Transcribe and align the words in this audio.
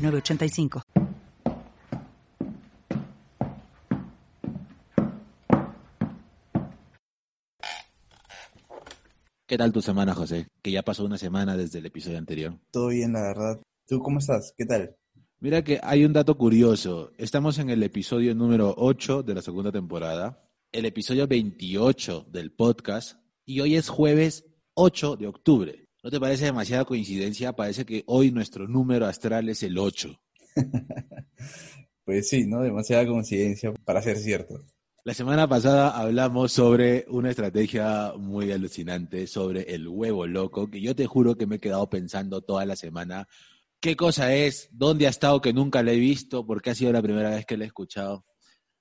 985. 0.00 0.82
¿Qué 9.46 9.58
tal 9.58 9.72
tu 9.72 9.82
semana, 9.82 10.14
José? 10.14 10.46
Que 10.62 10.70
ya 10.70 10.82
pasó 10.82 11.04
una 11.04 11.18
semana 11.18 11.56
desde 11.56 11.80
el 11.80 11.86
episodio 11.86 12.18
anterior. 12.18 12.56
Todo 12.70 12.88
bien, 12.88 13.12
la 13.12 13.22
verdad. 13.22 13.60
¿Tú 13.88 13.98
cómo 13.98 14.20
estás? 14.20 14.54
¿Qué 14.56 14.64
tal? 14.64 14.94
Mira 15.40 15.64
que 15.64 15.80
hay 15.82 16.04
un 16.04 16.12
dato 16.12 16.38
curioso. 16.38 17.10
Estamos 17.18 17.58
en 17.58 17.68
el 17.68 17.82
episodio 17.82 18.32
número 18.34 18.72
8 18.76 19.24
de 19.24 19.34
la 19.34 19.42
segunda 19.42 19.72
temporada, 19.72 20.48
el 20.70 20.84
episodio 20.84 21.26
28 21.26 22.26
del 22.30 22.52
podcast, 22.52 23.18
y 23.44 23.58
hoy 23.58 23.74
es 23.74 23.88
jueves 23.88 24.44
8 24.74 25.16
de 25.16 25.26
octubre. 25.26 25.89
¿No 26.02 26.10
te 26.10 26.18
parece 26.18 26.46
demasiada 26.46 26.86
coincidencia? 26.86 27.52
Parece 27.52 27.84
que 27.84 28.04
hoy 28.06 28.30
nuestro 28.30 28.66
número 28.66 29.04
astral 29.04 29.50
es 29.50 29.62
el 29.62 29.76
8. 29.76 30.18
pues 32.04 32.28
sí, 32.28 32.46
¿no? 32.46 32.62
Demasiada 32.62 33.06
coincidencia 33.06 33.72
para 33.84 34.00
ser 34.00 34.16
cierto. 34.16 34.64
La 35.04 35.12
semana 35.12 35.46
pasada 35.46 35.90
hablamos 35.90 36.52
sobre 36.52 37.04
una 37.08 37.30
estrategia 37.30 38.14
muy 38.16 38.50
alucinante, 38.50 39.26
sobre 39.26 39.74
el 39.74 39.88
huevo 39.88 40.26
loco, 40.26 40.70
que 40.70 40.80
yo 40.80 40.96
te 40.96 41.06
juro 41.06 41.36
que 41.36 41.46
me 41.46 41.56
he 41.56 41.60
quedado 41.60 41.90
pensando 41.90 42.40
toda 42.40 42.64
la 42.64 42.76
semana. 42.76 43.28
¿Qué 43.78 43.94
cosa 43.94 44.34
es? 44.34 44.70
¿Dónde 44.72 45.06
ha 45.06 45.10
estado 45.10 45.42
que 45.42 45.52
nunca 45.52 45.82
la 45.82 45.92
he 45.92 45.98
visto? 45.98 46.46
Porque 46.46 46.70
ha 46.70 46.74
sido 46.74 46.92
la 46.92 47.02
primera 47.02 47.30
vez 47.30 47.44
que 47.44 47.58
la 47.58 47.64
he 47.64 47.66
escuchado. 47.66 48.24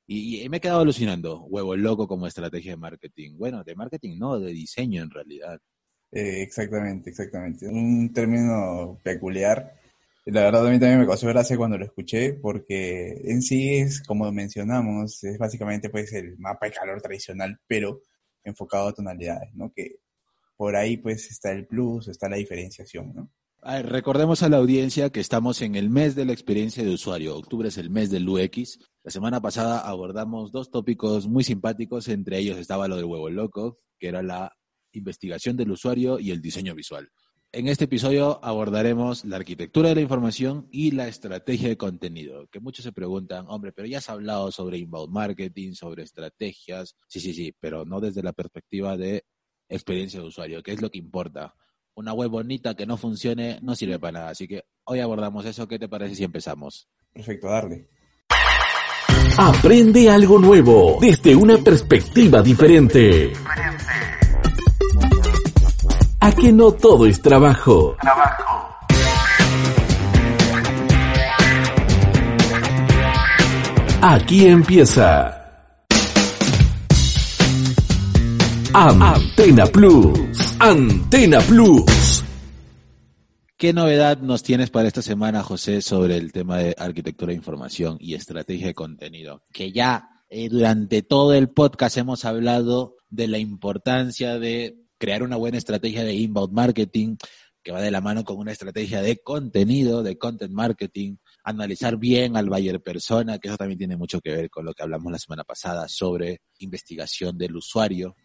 Y, 0.08 0.42
y 0.42 0.50
me 0.50 0.58
he 0.58 0.62
quedado 0.62 0.82
alucinando. 0.82 1.44
Huevo 1.44 1.76
loco 1.76 2.08
como 2.08 2.28
estrategia 2.28 2.72
de 2.72 2.78
marketing. 2.78 3.38
Bueno, 3.38 3.64
de 3.66 3.76
marketing 3.76 4.18
no, 4.18 4.40
de 4.40 4.54
diseño 4.54 5.04
en 5.04 5.10
realidad. 5.10 5.60
Eh, 6.12 6.42
exactamente, 6.42 7.10
exactamente. 7.10 7.68
Un 7.68 8.12
término 8.14 9.00
peculiar. 9.04 9.76
La 10.26 10.44
verdad 10.44 10.68
a 10.68 10.70
mí 10.70 10.80
también 10.80 11.00
me 11.00 11.08
causó 11.08 11.28
gracia 11.28 11.58
cuando 11.58 11.78
lo 11.78 11.86
escuché 11.86 12.34
porque 12.34 13.22
en 13.26 13.42
sí 13.42 13.78
es, 13.78 14.02
como 14.02 14.32
mencionamos, 14.32 15.24
es 15.24 15.38
básicamente 15.38 15.90
pues 15.90 16.14
el 16.14 16.38
mapa 16.38 16.68
de 16.68 16.74
calor 16.74 17.02
tradicional, 17.02 17.60
pero 17.68 18.02
enfocado 18.44 18.90
a 18.90 18.94
tonalidades, 18.94 19.54
¿no? 19.56 19.72
Que 19.74 19.98
por 20.56 20.76
ahí 20.76 20.98
pues 20.98 21.32
está 21.32 21.52
el 21.52 21.66
plus, 21.66 22.08
está 22.10 22.30
la 22.30 22.38
diferenciación, 22.38 23.14
¿no? 23.14 23.32
recordemos 23.84 24.42
a 24.42 24.48
la 24.48 24.58
audiencia 24.58 25.10
que 25.10 25.20
estamos 25.20 25.62
en 25.62 25.76
el 25.76 25.90
mes 25.90 26.16
de 26.16 26.24
la 26.24 26.32
experiencia 26.32 26.84
de 26.84 26.94
usuario. 26.94 27.36
Octubre 27.36 27.68
es 27.68 27.78
el 27.78 27.90
mes 27.90 28.10
del 28.10 28.28
UX. 28.28 28.80
La 29.04 29.12
semana 29.12 29.42
pasada 29.42 29.80
abordamos 29.80 30.54
dos 30.54 30.72
tópicos 30.72 31.28
muy 31.28 31.44
simpáticos, 31.44 32.08
entre 32.08 32.38
ellos 32.38 32.58
estaba 32.58 32.88
lo 32.88 32.96
del 32.96 33.06
huevo 33.06 33.30
loco, 33.30 33.80
que 34.00 34.08
era 34.08 34.22
la 34.22 34.59
investigación 34.92 35.58
del 35.58 35.72
usuario 35.72 36.20
y 36.20 36.32
el 36.32 36.42
diseño 36.42 36.76
visual. 36.76 37.10
En 37.52 37.68
este 37.68 37.86
episodio 37.86 38.40
abordaremos 38.46 39.26
la 39.26 39.38
arquitectura 39.38 39.90
de 39.90 39.96
la 39.96 40.02
información 40.02 40.68
y 40.72 40.92
la 40.92 41.08
estrategia 41.08 41.68
de 41.68 41.78
contenido, 41.78 42.48
que 42.52 42.60
muchos 42.60 42.84
se 42.84 42.92
preguntan, 42.92 43.46
hombre, 43.48 43.72
pero 43.72 43.88
ya 43.88 43.98
has 43.98 44.10
hablado 44.10 44.52
sobre 44.52 44.78
inbound 44.78 45.12
marketing, 45.12 45.74
sobre 45.74 46.04
estrategias, 46.04 46.96
sí, 47.08 47.20
sí, 47.20 47.34
sí, 47.34 47.56
pero 47.60 47.86
no 47.86 48.02
desde 48.02 48.22
la 48.22 48.34
perspectiva 48.34 48.98
de 48.98 49.26
experiencia 49.68 50.20
de 50.20 50.28
usuario, 50.28 50.62
que 50.62 50.74
es 50.74 50.82
lo 50.82 50.92
que 50.92 51.00
importa. 51.00 51.56
Una 51.96 52.14
web 52.14 52.30
bonita 52.30 52.76
que 52.76 52.86
no 52.86 52.98
funcione 52.98 53.58
no 53.64 53.76
sirve 53.76 53.98
para 53.98 54.12
nada, 54.12 54.30
así 54.30 54.48
que 54.48 54.66
hoy 54.84 55.00
abordamos 55.00 55.44
eso, 55.46 55.68
¿qué 55.68 55.80
te 55.80 55.90
parece 55.90 56.14
si 56.14 56.24
empezamos? 56.24 56.88
Perfecto, 57.12 57.48
darle. 57.48 57.90
Aprende 59.40 60.08
algo 60.10 60.38
nuevo 60.38 61.00
desde 61.02 61.36
una 61.36 61.58
perspectiva 61.58 62.44
diferente. 62.44 63.34
A 66.22 66.32
que 66.34 66.52
no 66.52 66.74
todo 66.74 67.06
es 67.06 67.22
trabajo. 67.22 67.96
Trabajo. 68.02 68.70
Aquí 74.02 74.46
empieza. 74.46 75.36
Antena 78.74 79.66
Plus. 79.68 80.56
Antena 80.60 81.40
Plus. 81.40 82.24
¿Qué 83.56 83.72
novedad 83.74 84.20
nos 84.20 84.44
tienes 84.44 84.70
para 84.70 84.88
esta 84.88 85.02
semana, 85.02 85.42
José, 85.42 85.82
sobre 85.82 86.18
el 86.18 86.34
tema 86.34 86.58
de 86.58 86.76
arquitectura 86.78 87.32
de 87.32 87.38
información 87.38 87.98
y 88.00 88.16
estrategia 88.16 88.68
de 88.68 88.74
contenido? 88.74 89.44
Que 89.54 89.72
ya 89.72 90.10
eh, 90.30 90.50
durante 90.50 91.02
todo 91.02 91.34
el 91.34 91.50
podcast 91.50 91.98
hemos 91.98 92.26
hablado 92.26 92.96
de 93.10 93.28
la 93.28 93.38
importancia 93.38 94.38
de 94.38 94.89
crear 95.00 95.24
una 95.24 95.38
buena 95.38 95.58
estrategia 95.58 96.04
de 96.04 96.14
inbound 96.14 96.54
marketing 96.54 97.16
que 97.64 97.72
va 97.72 97.82
de 97.82 97.92
la 97.92 98.02
mano 98.02 98.24
con 98.24 98.38
una 98.38 98.52
estrategia 98.52 99.02
de 99.02 99.18
contenido, 99.18 100.04
de 100.04 100.18
content 100.18 100.54
marketing, 100.54 101.18
analizar 101.44 101.98
bien 101.98 102.38
al 102.38 102.50
buyer 102.50 102.82
persona, 102.82 103.38
que 103.38 103.50
eso 103.50 103.58
también 103.58 103.78
tiene 103.78 103.98
mucho 103.98 104.22
que 104.22 104.32
ver 104.32 104.50
con 104.50 104.66
lo 104.66 104.74
que 104.74 104.84
hablamos 104.84 105.12
la 105.12 105.20
semana 105.20 105.44
pasada 105.44 105.88
sobre 105.88 106.42
investigación 106.60 107.38
del 107.38 107.56
usuario. 107.56 108.16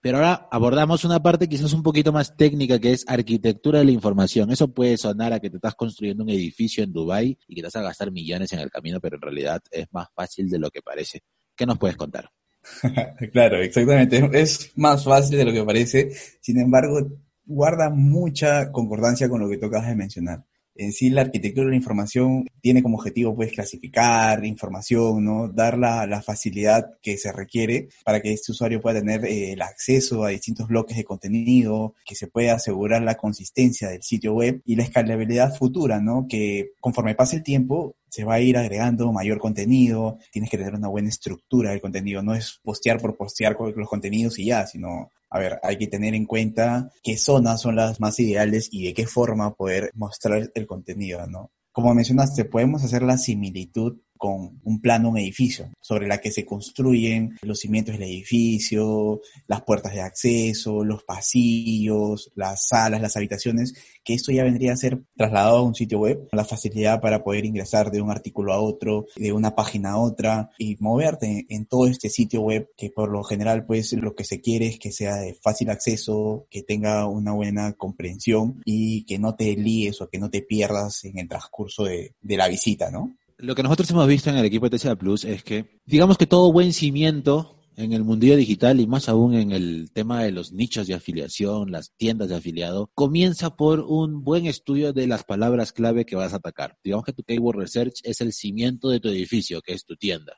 Pero 0.00 0.18
ahora 0.18 0.48
abordamos 0.50 1.04
una 1.04 1.22
parte 1.22 1.48
quizás 1.48 1.72
un 1.72 1.82
poquito 1.82 2.12
más 2.12 2.36
técnica 2.36 2.80
que 2.80 2.92
es 2.92 3.04
arquitectura 3.06 3.78
de 3.78 3.84
la 3.84 3.92
información. 3.92 4.50
Eso 4.50 4.68
puede 4.68 4.96
sonar 4.96 5.32
a 5.32 5.38
que 5.38 5.48
te 5.48 5.56
estás 5.56 5.76
construyendo 5.76 6.24
un 6.24 6.30
edificio 6.30 6.82
en 6.82 6.92
Dubai 6.92 7.38
y 7.46 7.54
que 7.54 7.60
te 7.60 7.66
vas 7.66 7.76
a 7.76 7.82
gastar 7.82 8.10
millones 8.10 8.52
en 8.52 8.58
el 8.58 8.70
camino, 8.70 9.00
pero 9.00 9.16
en 9.16 9.22
realidad 9.22 9.62
es 9.70 9.86
más 9.92 10.08
fácil 10.12 10.50
de 10.50 10.58
lo 10.58 10.70
que 10.70 10.82
parece. 10.82 11.20
¿Qué 11.54 11.66
nos 11.66 11.78
puedes 11.78 11.96
contar? 11.96 12.30
claro, 13.32 13.60
exactamente. 13.60 14.30
Es 14.32 14.72
más 14.76 15.04
fácil 15.04 15.38
de 15.38 15.44
lo 15.44 15.52
que 15.52 15.64
parece. 15.64 16.10
Sin 16.40 16.58
embargo, 16.58 17.08
guarda 17.44 17.90
mucha 17.90 18.70
concordancia 18.72 19.28
con 19.28 19.40
lo 19.40 19.48
que 19.48 19.58
tocas 19.58 19.86
de 19.86 19.96
mencionar. 19.96 20.44
En 20.74 20.92
sí, 20.92 21.10
la 21.10 21.20
arquitectura 21.20 21.66
de 21.66 21.72
la 21.72 21.76
información 21.76 22.46
tiene 22.62 22.82
como 22.82 22.96
objetivo, 22.96 23.36
pues, 23.36 23.52
clasificar 23.52 24.42
información, 24.46 25.22
¿no? 25.22 25.48
Dar 25.48 25.76
la, 25.76 26.06
la 26.06 26.22
facilidad 26.22 26.92
que 27.02 27.18
se 27.18 27.30
requiere 27.30 27.90
para 28.04 28.22
que 28.22 28.32
este 28.32 28.52
usuario 28.52 28.80
pueda 28.80 29.00
tener 29.00 29.22
eh, 29.26 29.52
el 29.52 29.60
acceso 29.60 30.24
a 30.24 30.30
distintos 30.30 30.68
bloques 30.68 30.96
de 30.96 31.04
contenido, 31.04 31.94
que 32.06 32.14
se 32.14 32.26
pueda 32.26 32.54
asegurar 32.54 33.02
la 33.02 33.16
consistencia 33.16 33.90
del 33.90 34.02
sitio 34.02 34.32
web 34.32 34.62
y 34.64 34.76
la 34.76 34.84
escalabilidad 34.84 35.54
futura, 35.54 36.00
¿no? 36.00 36.26
Que 36.26 36.70
conforme 36.80 37.14
pase 37.14 37.36
el 37.36 37.42
tiempo, 37.42 37.96
se 38.12 38.24
va 38.24 38.34
a 38.34 38.40
ir 38.40 38.58
agregando 38.58 39.10
mayor 39.10 39.38
contenido, 39.38 40.18
tienes 40.30 40.50
que 40.50 40.58
tener 40.58 40.74
una 40.74 40.88
buena 40.88 41.08
estructura 41.08 41.70
del 41.70 41.80
contenido, 41.80 42.22
no 42.22 42.34
es 42.34 42.60
postear 42.62 43.00
por 43.00 43.16
postear 43.16 43.56
los 43.58 43.88
contenidos 43.88 44.38
y 44.38 44.44
ya, 44.44 44.66
sino, 44.66 45.10
a 45.30 45.38
ver, 45.38 45.58
hay 45.62 45.78
que 45.78 45.86
tener 45.86 46.14
en 46.14 46.26
cuenta 46.26 46.90
qué 47.02 47.16
zonas 47.16 47.62
son 47.62 47.74
las 47.74 48.00
más 48.00 48.20
ideales 48.20 48.68
y 48.70 48.84
de 48.84 48.92
qué 48.92 49.06
forma 49.06 49.54
poder 49.54 49.90
mostrar 49.94 50.50
el 50.54 50.66
contenido, 50.66 51.26
¿no? 51.26 51.52
Como 51.72 51.94
mencionaste, 51.94 52.44
podemos 52.44 52.84
hacer 52.84 53.02
la 53.02 53.16
similitud 53.16 53.96
con 54.22 54.60
un 54.62 54.80
plano, 54.80 55.08
un 55.08 55.18
edificio, 55.18 55.72
sobre 55.80 56.06
la 56.06 56.18
que 56.18 56.30
se 56.30 56.46
construyen 56.46 57.36
los 57.42 57.58
cimientos 57.58 57.94
del 57.98 58.04
edificio, 58.04 59.20
las 59.48 59.62
puertas 59.62 59.94
de 59.94 60.00
acceso, 60.00 60.84
los 60.84 61.02
pasillos, 61.02 62.30
las 62.36 62.68
salas, 62.68 63.02
las 63.02 63.16
habitaciones, 63.16 63.74
que 64.04 64.14
esto 64.14 64.30
ya 64.30 64.44
vendría 64.44 64.74
a 64.74 64.76
ser 64.76 65.02
trasladado 65.16 65.56
a 65.56 65.62
un 65.62 65.74
sitio 65.74 65.98
web, 65.98 66.28
la 66.30 66.44
facilidad 66.44 67.00
para 67.00 67.24
poder 67.24 67.44
ingresar 67.44 67.90
de 67.90 68.00
un 68.00 68.12
artículo 68.12 68.52
a 68.52 68.60
otro, 68.60 69.06
de 69.16 69.32
una 69.32 69.56
página 69.56 69.90
a 69.90 69.98
otra 69.98 70.52
y 70.56 70.76
moverte 70.78 71.44
en 71.48 71.66
todo 71.66 71.88
este 71.88 72.08
sitio 72.08 72.42
web 72.42 72.70
que 72.76 72.90
por 72.90 73.10
lo 73.10 73.24
general 73.24 73.66
pues 73.66 73.92
lo 73.94 74.14
que 74.14 74.22
se 74.22 74.40
quiere 74.40 74.68
es 74.68 74.78
que 74.78 74.92
sea 74.92 75.16
de 75.16 75.34
fácil 75.34 75.68
acceso, 75.68 76.46
que 76.48 76.62
tenga 76.62 77.08
una 77.08 77.32
buena 77.32 77.72
comprensión 77.72 78.62
y 78.64 79.02
que 79.02 79.18
no 79.18 79.34
te 79.34 79.56
líes 79.56 80.00
o 80.00 80.08
que 80.08 80.20
no 80.20 80.30
te 80.30 80.42
pierdas 80.42 81.04
en 81.06 81.18
el 81.18 81.28
transcurso 81.28 81.82
de, 81.82 82.14
de 82.22 82.36
la 82.36 82.46
visita, 82.46 82.88
¿no? 82.88 83.16
Lo 83.42 83.56
que 83.56 83.64
nosotros 83.64 83.90
hemos 83.90 84.06
visto 84.06 84.30
en 84.30 84.36
el 84.36 84.44
equipo 84.44 84.68
de 84.68 84.78
TCA 84.78 84.94
Plus 84.94 85.24
es 85.24 85.42
que, 85.42 85.80
digamos 85.84 86.16
que 86.16 86.28
todo 86.28 86.52
buen 86.52 86.72
cimiento 86.72 87.58
en 87.74 87.92
el 87.92 88.04
mundillo 88.04 88.36
digital 88.36 88.78
y 88.78 88.86
más 88.86 89.08
aún 89.08 89.34
en 89.34 89.50
el 89.50 89.90
tema 89.92 90.22
de 90.22 90.30
los 90.30 90.52
nichos 90.52 90.86
de 90.86 90.94
afiliación, 90.94 91.72
las 91.72 91.92
tiendas 91.96 92.28
de 92.28 92.36
afiliado, 92.36 92.92
comienza 92.94 93.56
por 93.56 93.80
un 93.80 94.22
buen 94.22 94.46
estudio 94.46 94.92
de 94.92 95.08
las 95.08 95.24
palabras 95.24 95.72
clave 95.72 96.06
que 96.06 96.14
vas 96.14 96.34
a 96.34 96.36
atacar. 96.36 96.78
Digamos 96.84 97.04
que 97.04 97.12
tu 97.12 97.24
keyword 97.24 97.58
research 97.58 97.94
es 98.04 98.20
el 98.20 98.32
cimiento 98.32 98.90
de 98.90 99.00
tu 99.00 99.08
edificio, 99.08 99.60
que 99.60 99.72
es 99.72 99.84
tu 99.84 99.96
tienda. 99.96 100.34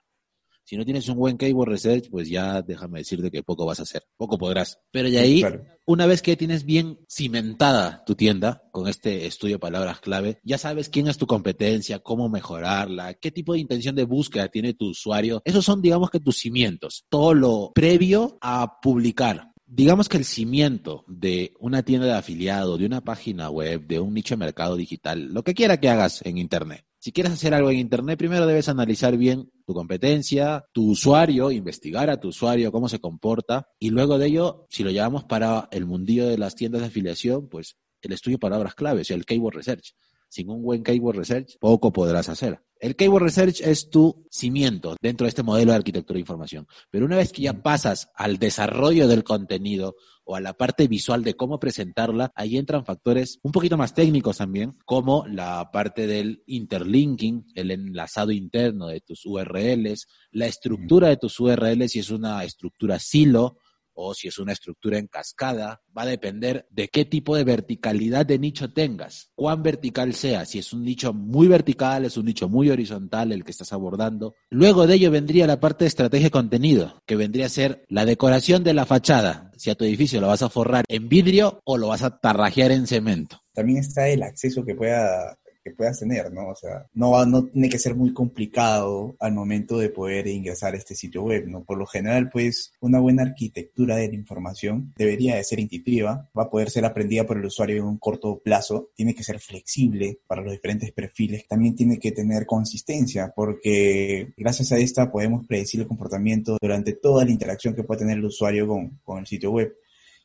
Si 0.64 0.76
no 0.76 0.84
tienes 0.84 1.08
un 1.08 1.18
buen 1.18 1.36
keyword 1.36 1.68
research, 1.68 2.08
pues 2.10 2.28
ya 2.28 2.62
déjame 2.62 3.00
decirte 3.00 3.30
que 3.30 3.42
poco 3.42 3.66
vas 3.66 3.80
a 3.80 3.82
hacer, 3.82 4.02
poco 4.16 4.38
podrás. 4.38 4.78
Pero 4.90 5.10
de 5.10 5.18
ahí, 5.18 5.44
una 5.84 6.06
vez 6.06 6.22
que 6.22 6.36
tienes 6.36 6.64
bien 6.64 6.98
cimentada 7.08 8.02
tu 8.06 8.14
tienda 8.14 8.62
con 8.72 8.88
este 8.88 9.26
estudio 9.26 9.56
de 9.56 9.60
palabras 9.60 10.00
clave, 10.00 10.40
ya 10.42 10.56
sabes 10.56 10.88
quién 10.88 11.08
es 11.08 11.18
tu 11.18 11.26
competencia, 11.26 11.98
cómo 11.98 12.28
mejorarla, 12.28 13.14
qué 13.14 13.30
tipo 13.30 13.52
de 13.52 13.60
intención 13.60 13.94
de 13.94 14.04
búsqueda 14.04 14.48
tiene 14.48 14.72
tu 14.72 14.88
usuario. 14.90 15.42
Esos 15.44 15.64
son, 15.64 15.82
digamos 15.82 16.10
que, 16.10 16.20
tus 16.20 16.38
cimientos. 16.38 17.04
Todo 17.10 17.34
lo 17.34 17.72
previo 17.74 18.38
a 18.40 18.80
publicar 18.80 19.54
digamos 19.66 20.08
que 20.08 20.18
el 20.18 20.24
cimiento 20.24 21.04
de 21.08 21.52
una 21.58 21.82
tienda 21.82 22.06
de 22.06 22.12
afiliado, 22.12 22.78
de 22.78 22.86
una 22.86 23.00
página 23.00 23.50
web, 23.50 23.86
de 23.86 23.98
un 23.98 24.14
nicho 24.14 24.34
de 24.34 24.38
mercado 24.38 24.76
digital, 24.76 25.32
lo 25.32 25.42
que 25.42 25.54
quiera 25.54 25.80
que 25.80 25.88
hagas 25.88 26.20
en 26.24 26.38
Internet. 26.38 26.84
Si 27.04 27.12
quieres 27.12 27.34
hacer 27.34 27.52
algo 27.52 27.70
en 27.70 27.76
Internet, 27.76 28.18
primero 28.18 28.46
debes 28.46 28.70
analizar 28.70 29.18
bien 29.18 29.52
tu 29.66 29.74
competencia, 29.74 30.64
tu 30.72 30.92
usuario, 30.92 31.50
investigar 31.50 32.08
a 32.08 32.18
tu 32.18 32.28
usuario, 32.28 32.72
cómo 32.72 32.88
se 32.88 32.98
comporta, 32.98 33.68
y 33.78 33.90
luego 33.90 34.16
de 34.16 34.28
ello, 34.28 34.66
si 34.70 34.84
lo 34.84 34.90
llevamos 34.90 35.24
para 35.24 35.68
el 35.70 35.84
mundillo 35.84 36.26
de 36.26 36.38
las 36.38 36.54
tiendas 36.54 36.80
de 36.80 36.86
afiliación, 36.86 37.50
pues 37.50 37.76
el 38.00 38.14
estudio 38.14 38.36
de 38.36 38.40
palabras 38.40 38.74
claves, 38.74 39.10
o 39.10 39.14
el 39.14 39.26
keyword 39.26 39.54
research. 39.54 39.94
Sin 40.34 40.50
un 40.50 40.64
buen 40.64 40.82
keyword 40.82 41.18
research, 41.18 41.58
poco 41.60 41.92
podrás 41.92 42.28
hacer. 42.28 42.60
El 42.80 42.96
keyword 42.96 43.22
research 43.22 43.60
es 43.60 43.88
tu 43.88 44.26
cimiento 44.28 44.96
dentro 45.00 45.26
de 45.26 45.28
este 45.28 45.44
modelo 45.44 45.70
de 45.70 45.76
arquitectura 45.76 46.16
de 46.16 46.22
información. 46.22 46.66
Pero 46.90 47.06
una 47.06 47.18
vez 47.18 47.30
que 47.30 47.42
ya 47.42 47.62
pasas 47.62 48.10
al 48.16 48.38
desarrollo 48.40 49.06
del 49.06 49.22
contenido 49.22 49.94
o 50.24 50.34
a 50.34 50.40
la 50.40 50.54
parte 50.54 50.88
visual 50.88 51.22
de 51.22 51.34
cómo 51.34 51.60
presentarla, 51.60 52.32
ahí 52.34 52.56
entran 52.56 52.84
factores 52.84 53.38
un 53.44 53.52
poquito 53.52 53.76
más 53.76 53.94
técnicos 53.94 54.38
también, 54.38 54.72
como 54.84 55.24
la 55.28 55.70
parte 55.72 56.08
del 56.08 56.42
interlinking, 56.48 57.46
el 57.54 57.70
enlazado 57.70 58.32
interno 58.32 58.88
de 58.88 59.02
tus 59.02 59.24
URLs, 59.26 60.08
la 60.32 60.46
estructura 60.46 61.10
de 61.10 61.16
tus 61.16 61.38
URLs, 61.38 61.92
si 61.92 62.00
es 62.00 62.10
una 62.10 62.42
estructura 62.42 62.98
silo 62.98 63.58
o 63.94 64.14
si 64.14 64.28
es 64.28 64.38
una 64.38 64.52
estructura 64.52 64.98
en 64.98 65.06
cascada, 65.06 65.82
va 65.96 66.02
a 66.02 66.06
depender 66.06 66.66
de 66.70 66.88
qué 66.88 67.04
tipo 67.04 67.36
de 67.36 67.44
verticalidad 67.44 68.26
de 68.26 68.38
nicho 68.38 68.72
tengas, 68.72 69.30
cuán 69.34 69.62
vertical 69.62 70.14
sea, 70.14 70.44
si 70.44 70.58
es 70.58 70.72
un 70.72 70.84
nicho 70.84 71.12
muy 71.12 71.48
vertical, 71.48 72.04
es 72.04 72.16
un 72.16 72.26
nicho 72.26 72.48
muy 72.48 72.70
horizontal 72.70 73.32
el 73.32 73.44
que 73.44 73.52
estás 73.52 73.72
abordando. 73.72 74.34
Luego 74.50 74.86
de 74.86 74.94
ello 74.94 75.10
vendría 75.10 75.46
la 75.46 75.60
parte 75.60 75.84
de 75.84 75.88
estrategia 75.88 76.26
de 76.26 76.32
contenido, 76.32 77.02
que 77.06 77.16
vendría 77.16 77.46
a 77.46 77.50
ser 77.50 77.84
la 77.88 78.04
decoración 78.04 78.64
de 78.64 78.74
la 78.74 78.86
fachada, 78.86 79.50
si 79.56 79.70
a 79.70 79.74
tu 79.74 79.84
edificio 79.84 80.20
lo 80.20 80.28
vas 80.28 80.42
a 80.42 80.50
forrar 80.50 80.84
en 80.88 81.08
vidrio 81.08 81.60
o 81.64 81.78
lo 81.78 81.88
vas 81.88 82.02
a 82.02 82.18
tarrajear 82.18 82.72
en 82.72 82.86
cemento. 82.86 83.40
También 83.52 83.78
está 83.78 84.08
el 84.08 84.22
acceso 84.22 84.64
que 84.64 84.74
pueda 84.74 85.38
que 85.64 85.70
puedas 85.70 85.98
tener, 85.98 86.30
¿no? 86.30 86.48
O 86.48 86.54
sea, 86.54 86.86
no, 86.92 87.24
no 87.24 87.44
tiene 87.46 87.70
que 87.70 87.78
ser 87.78 87.94
muy 87.94 88.12
complicado 88.12 89.16
al 89.18 89.32
momento 89.32 89.78
de 89.78 89.88
poder 89.88 90.26
ingresar 90.26 90.74
a 90.74 90.76
este 90.76 90.94
sitio 90.94 91.22
web, 91.22 91.48
¿no? 91.48 91.64
Por 91.64 91.78
lo 91.78 91.86
general, 91.86 92.28
pues, 92.30 92.74
una 92.80 93.00
buena 93.00 93.22
arquitectura 93.22 93.96
de 93.96 94.08
la 94.08 94.14
información 94.14 94.92
debería 94.96 95.36
de 95.36 95.44
ser 95.44 95.60
intuitiva, 95.60 96.28
va 96.38 96.44
a 96.44 96.50
poder 96.50 96.70
ser 96.70 96.84
aprendida 96.84 97.24
por 97.24 97.38
el 97.38 97.46
usuario 97.46 97.78
en 97.78 97.84
un 97.84 97.98
corto 97.98 98.40
plazo, 98.44 98.90
tiene 98.94 99.14
que 99.14 99.24
ser 99.24 99.40
flexible 99.40 100.18
para 100.26 100.42
los 100.42 100.52
diferentes 100.52 100.92
perfiles, 100.92 101.48
también 101.48 101.74
tiene 101.74 101.98
que 101.98 102.12
tener 102.12 102.44
consistencia, 102.44 103.32
porque 103.34 104.34
gracias 104.36 104.72
a 104.72 104.78
esta 104.78 105.10
podemos 105.10 105.46
predecir 105.46 105.80
el 105.80 105.86
comportamiento 105.86 106.58
durante 106.60 106.92
toda 106.92 107.24
la 107.24 107.30
interacción 107.30 107.74
que 107.74 107.84
puede 107.84 108.00
tener 108.00 108.18
el 108.18 108.24
usuario 108.26 108.68
con, 108.68 109.00
con 109.02 109.18
el 109.18 109.26
sitio 109.26 109.50
web. 109.50 109.74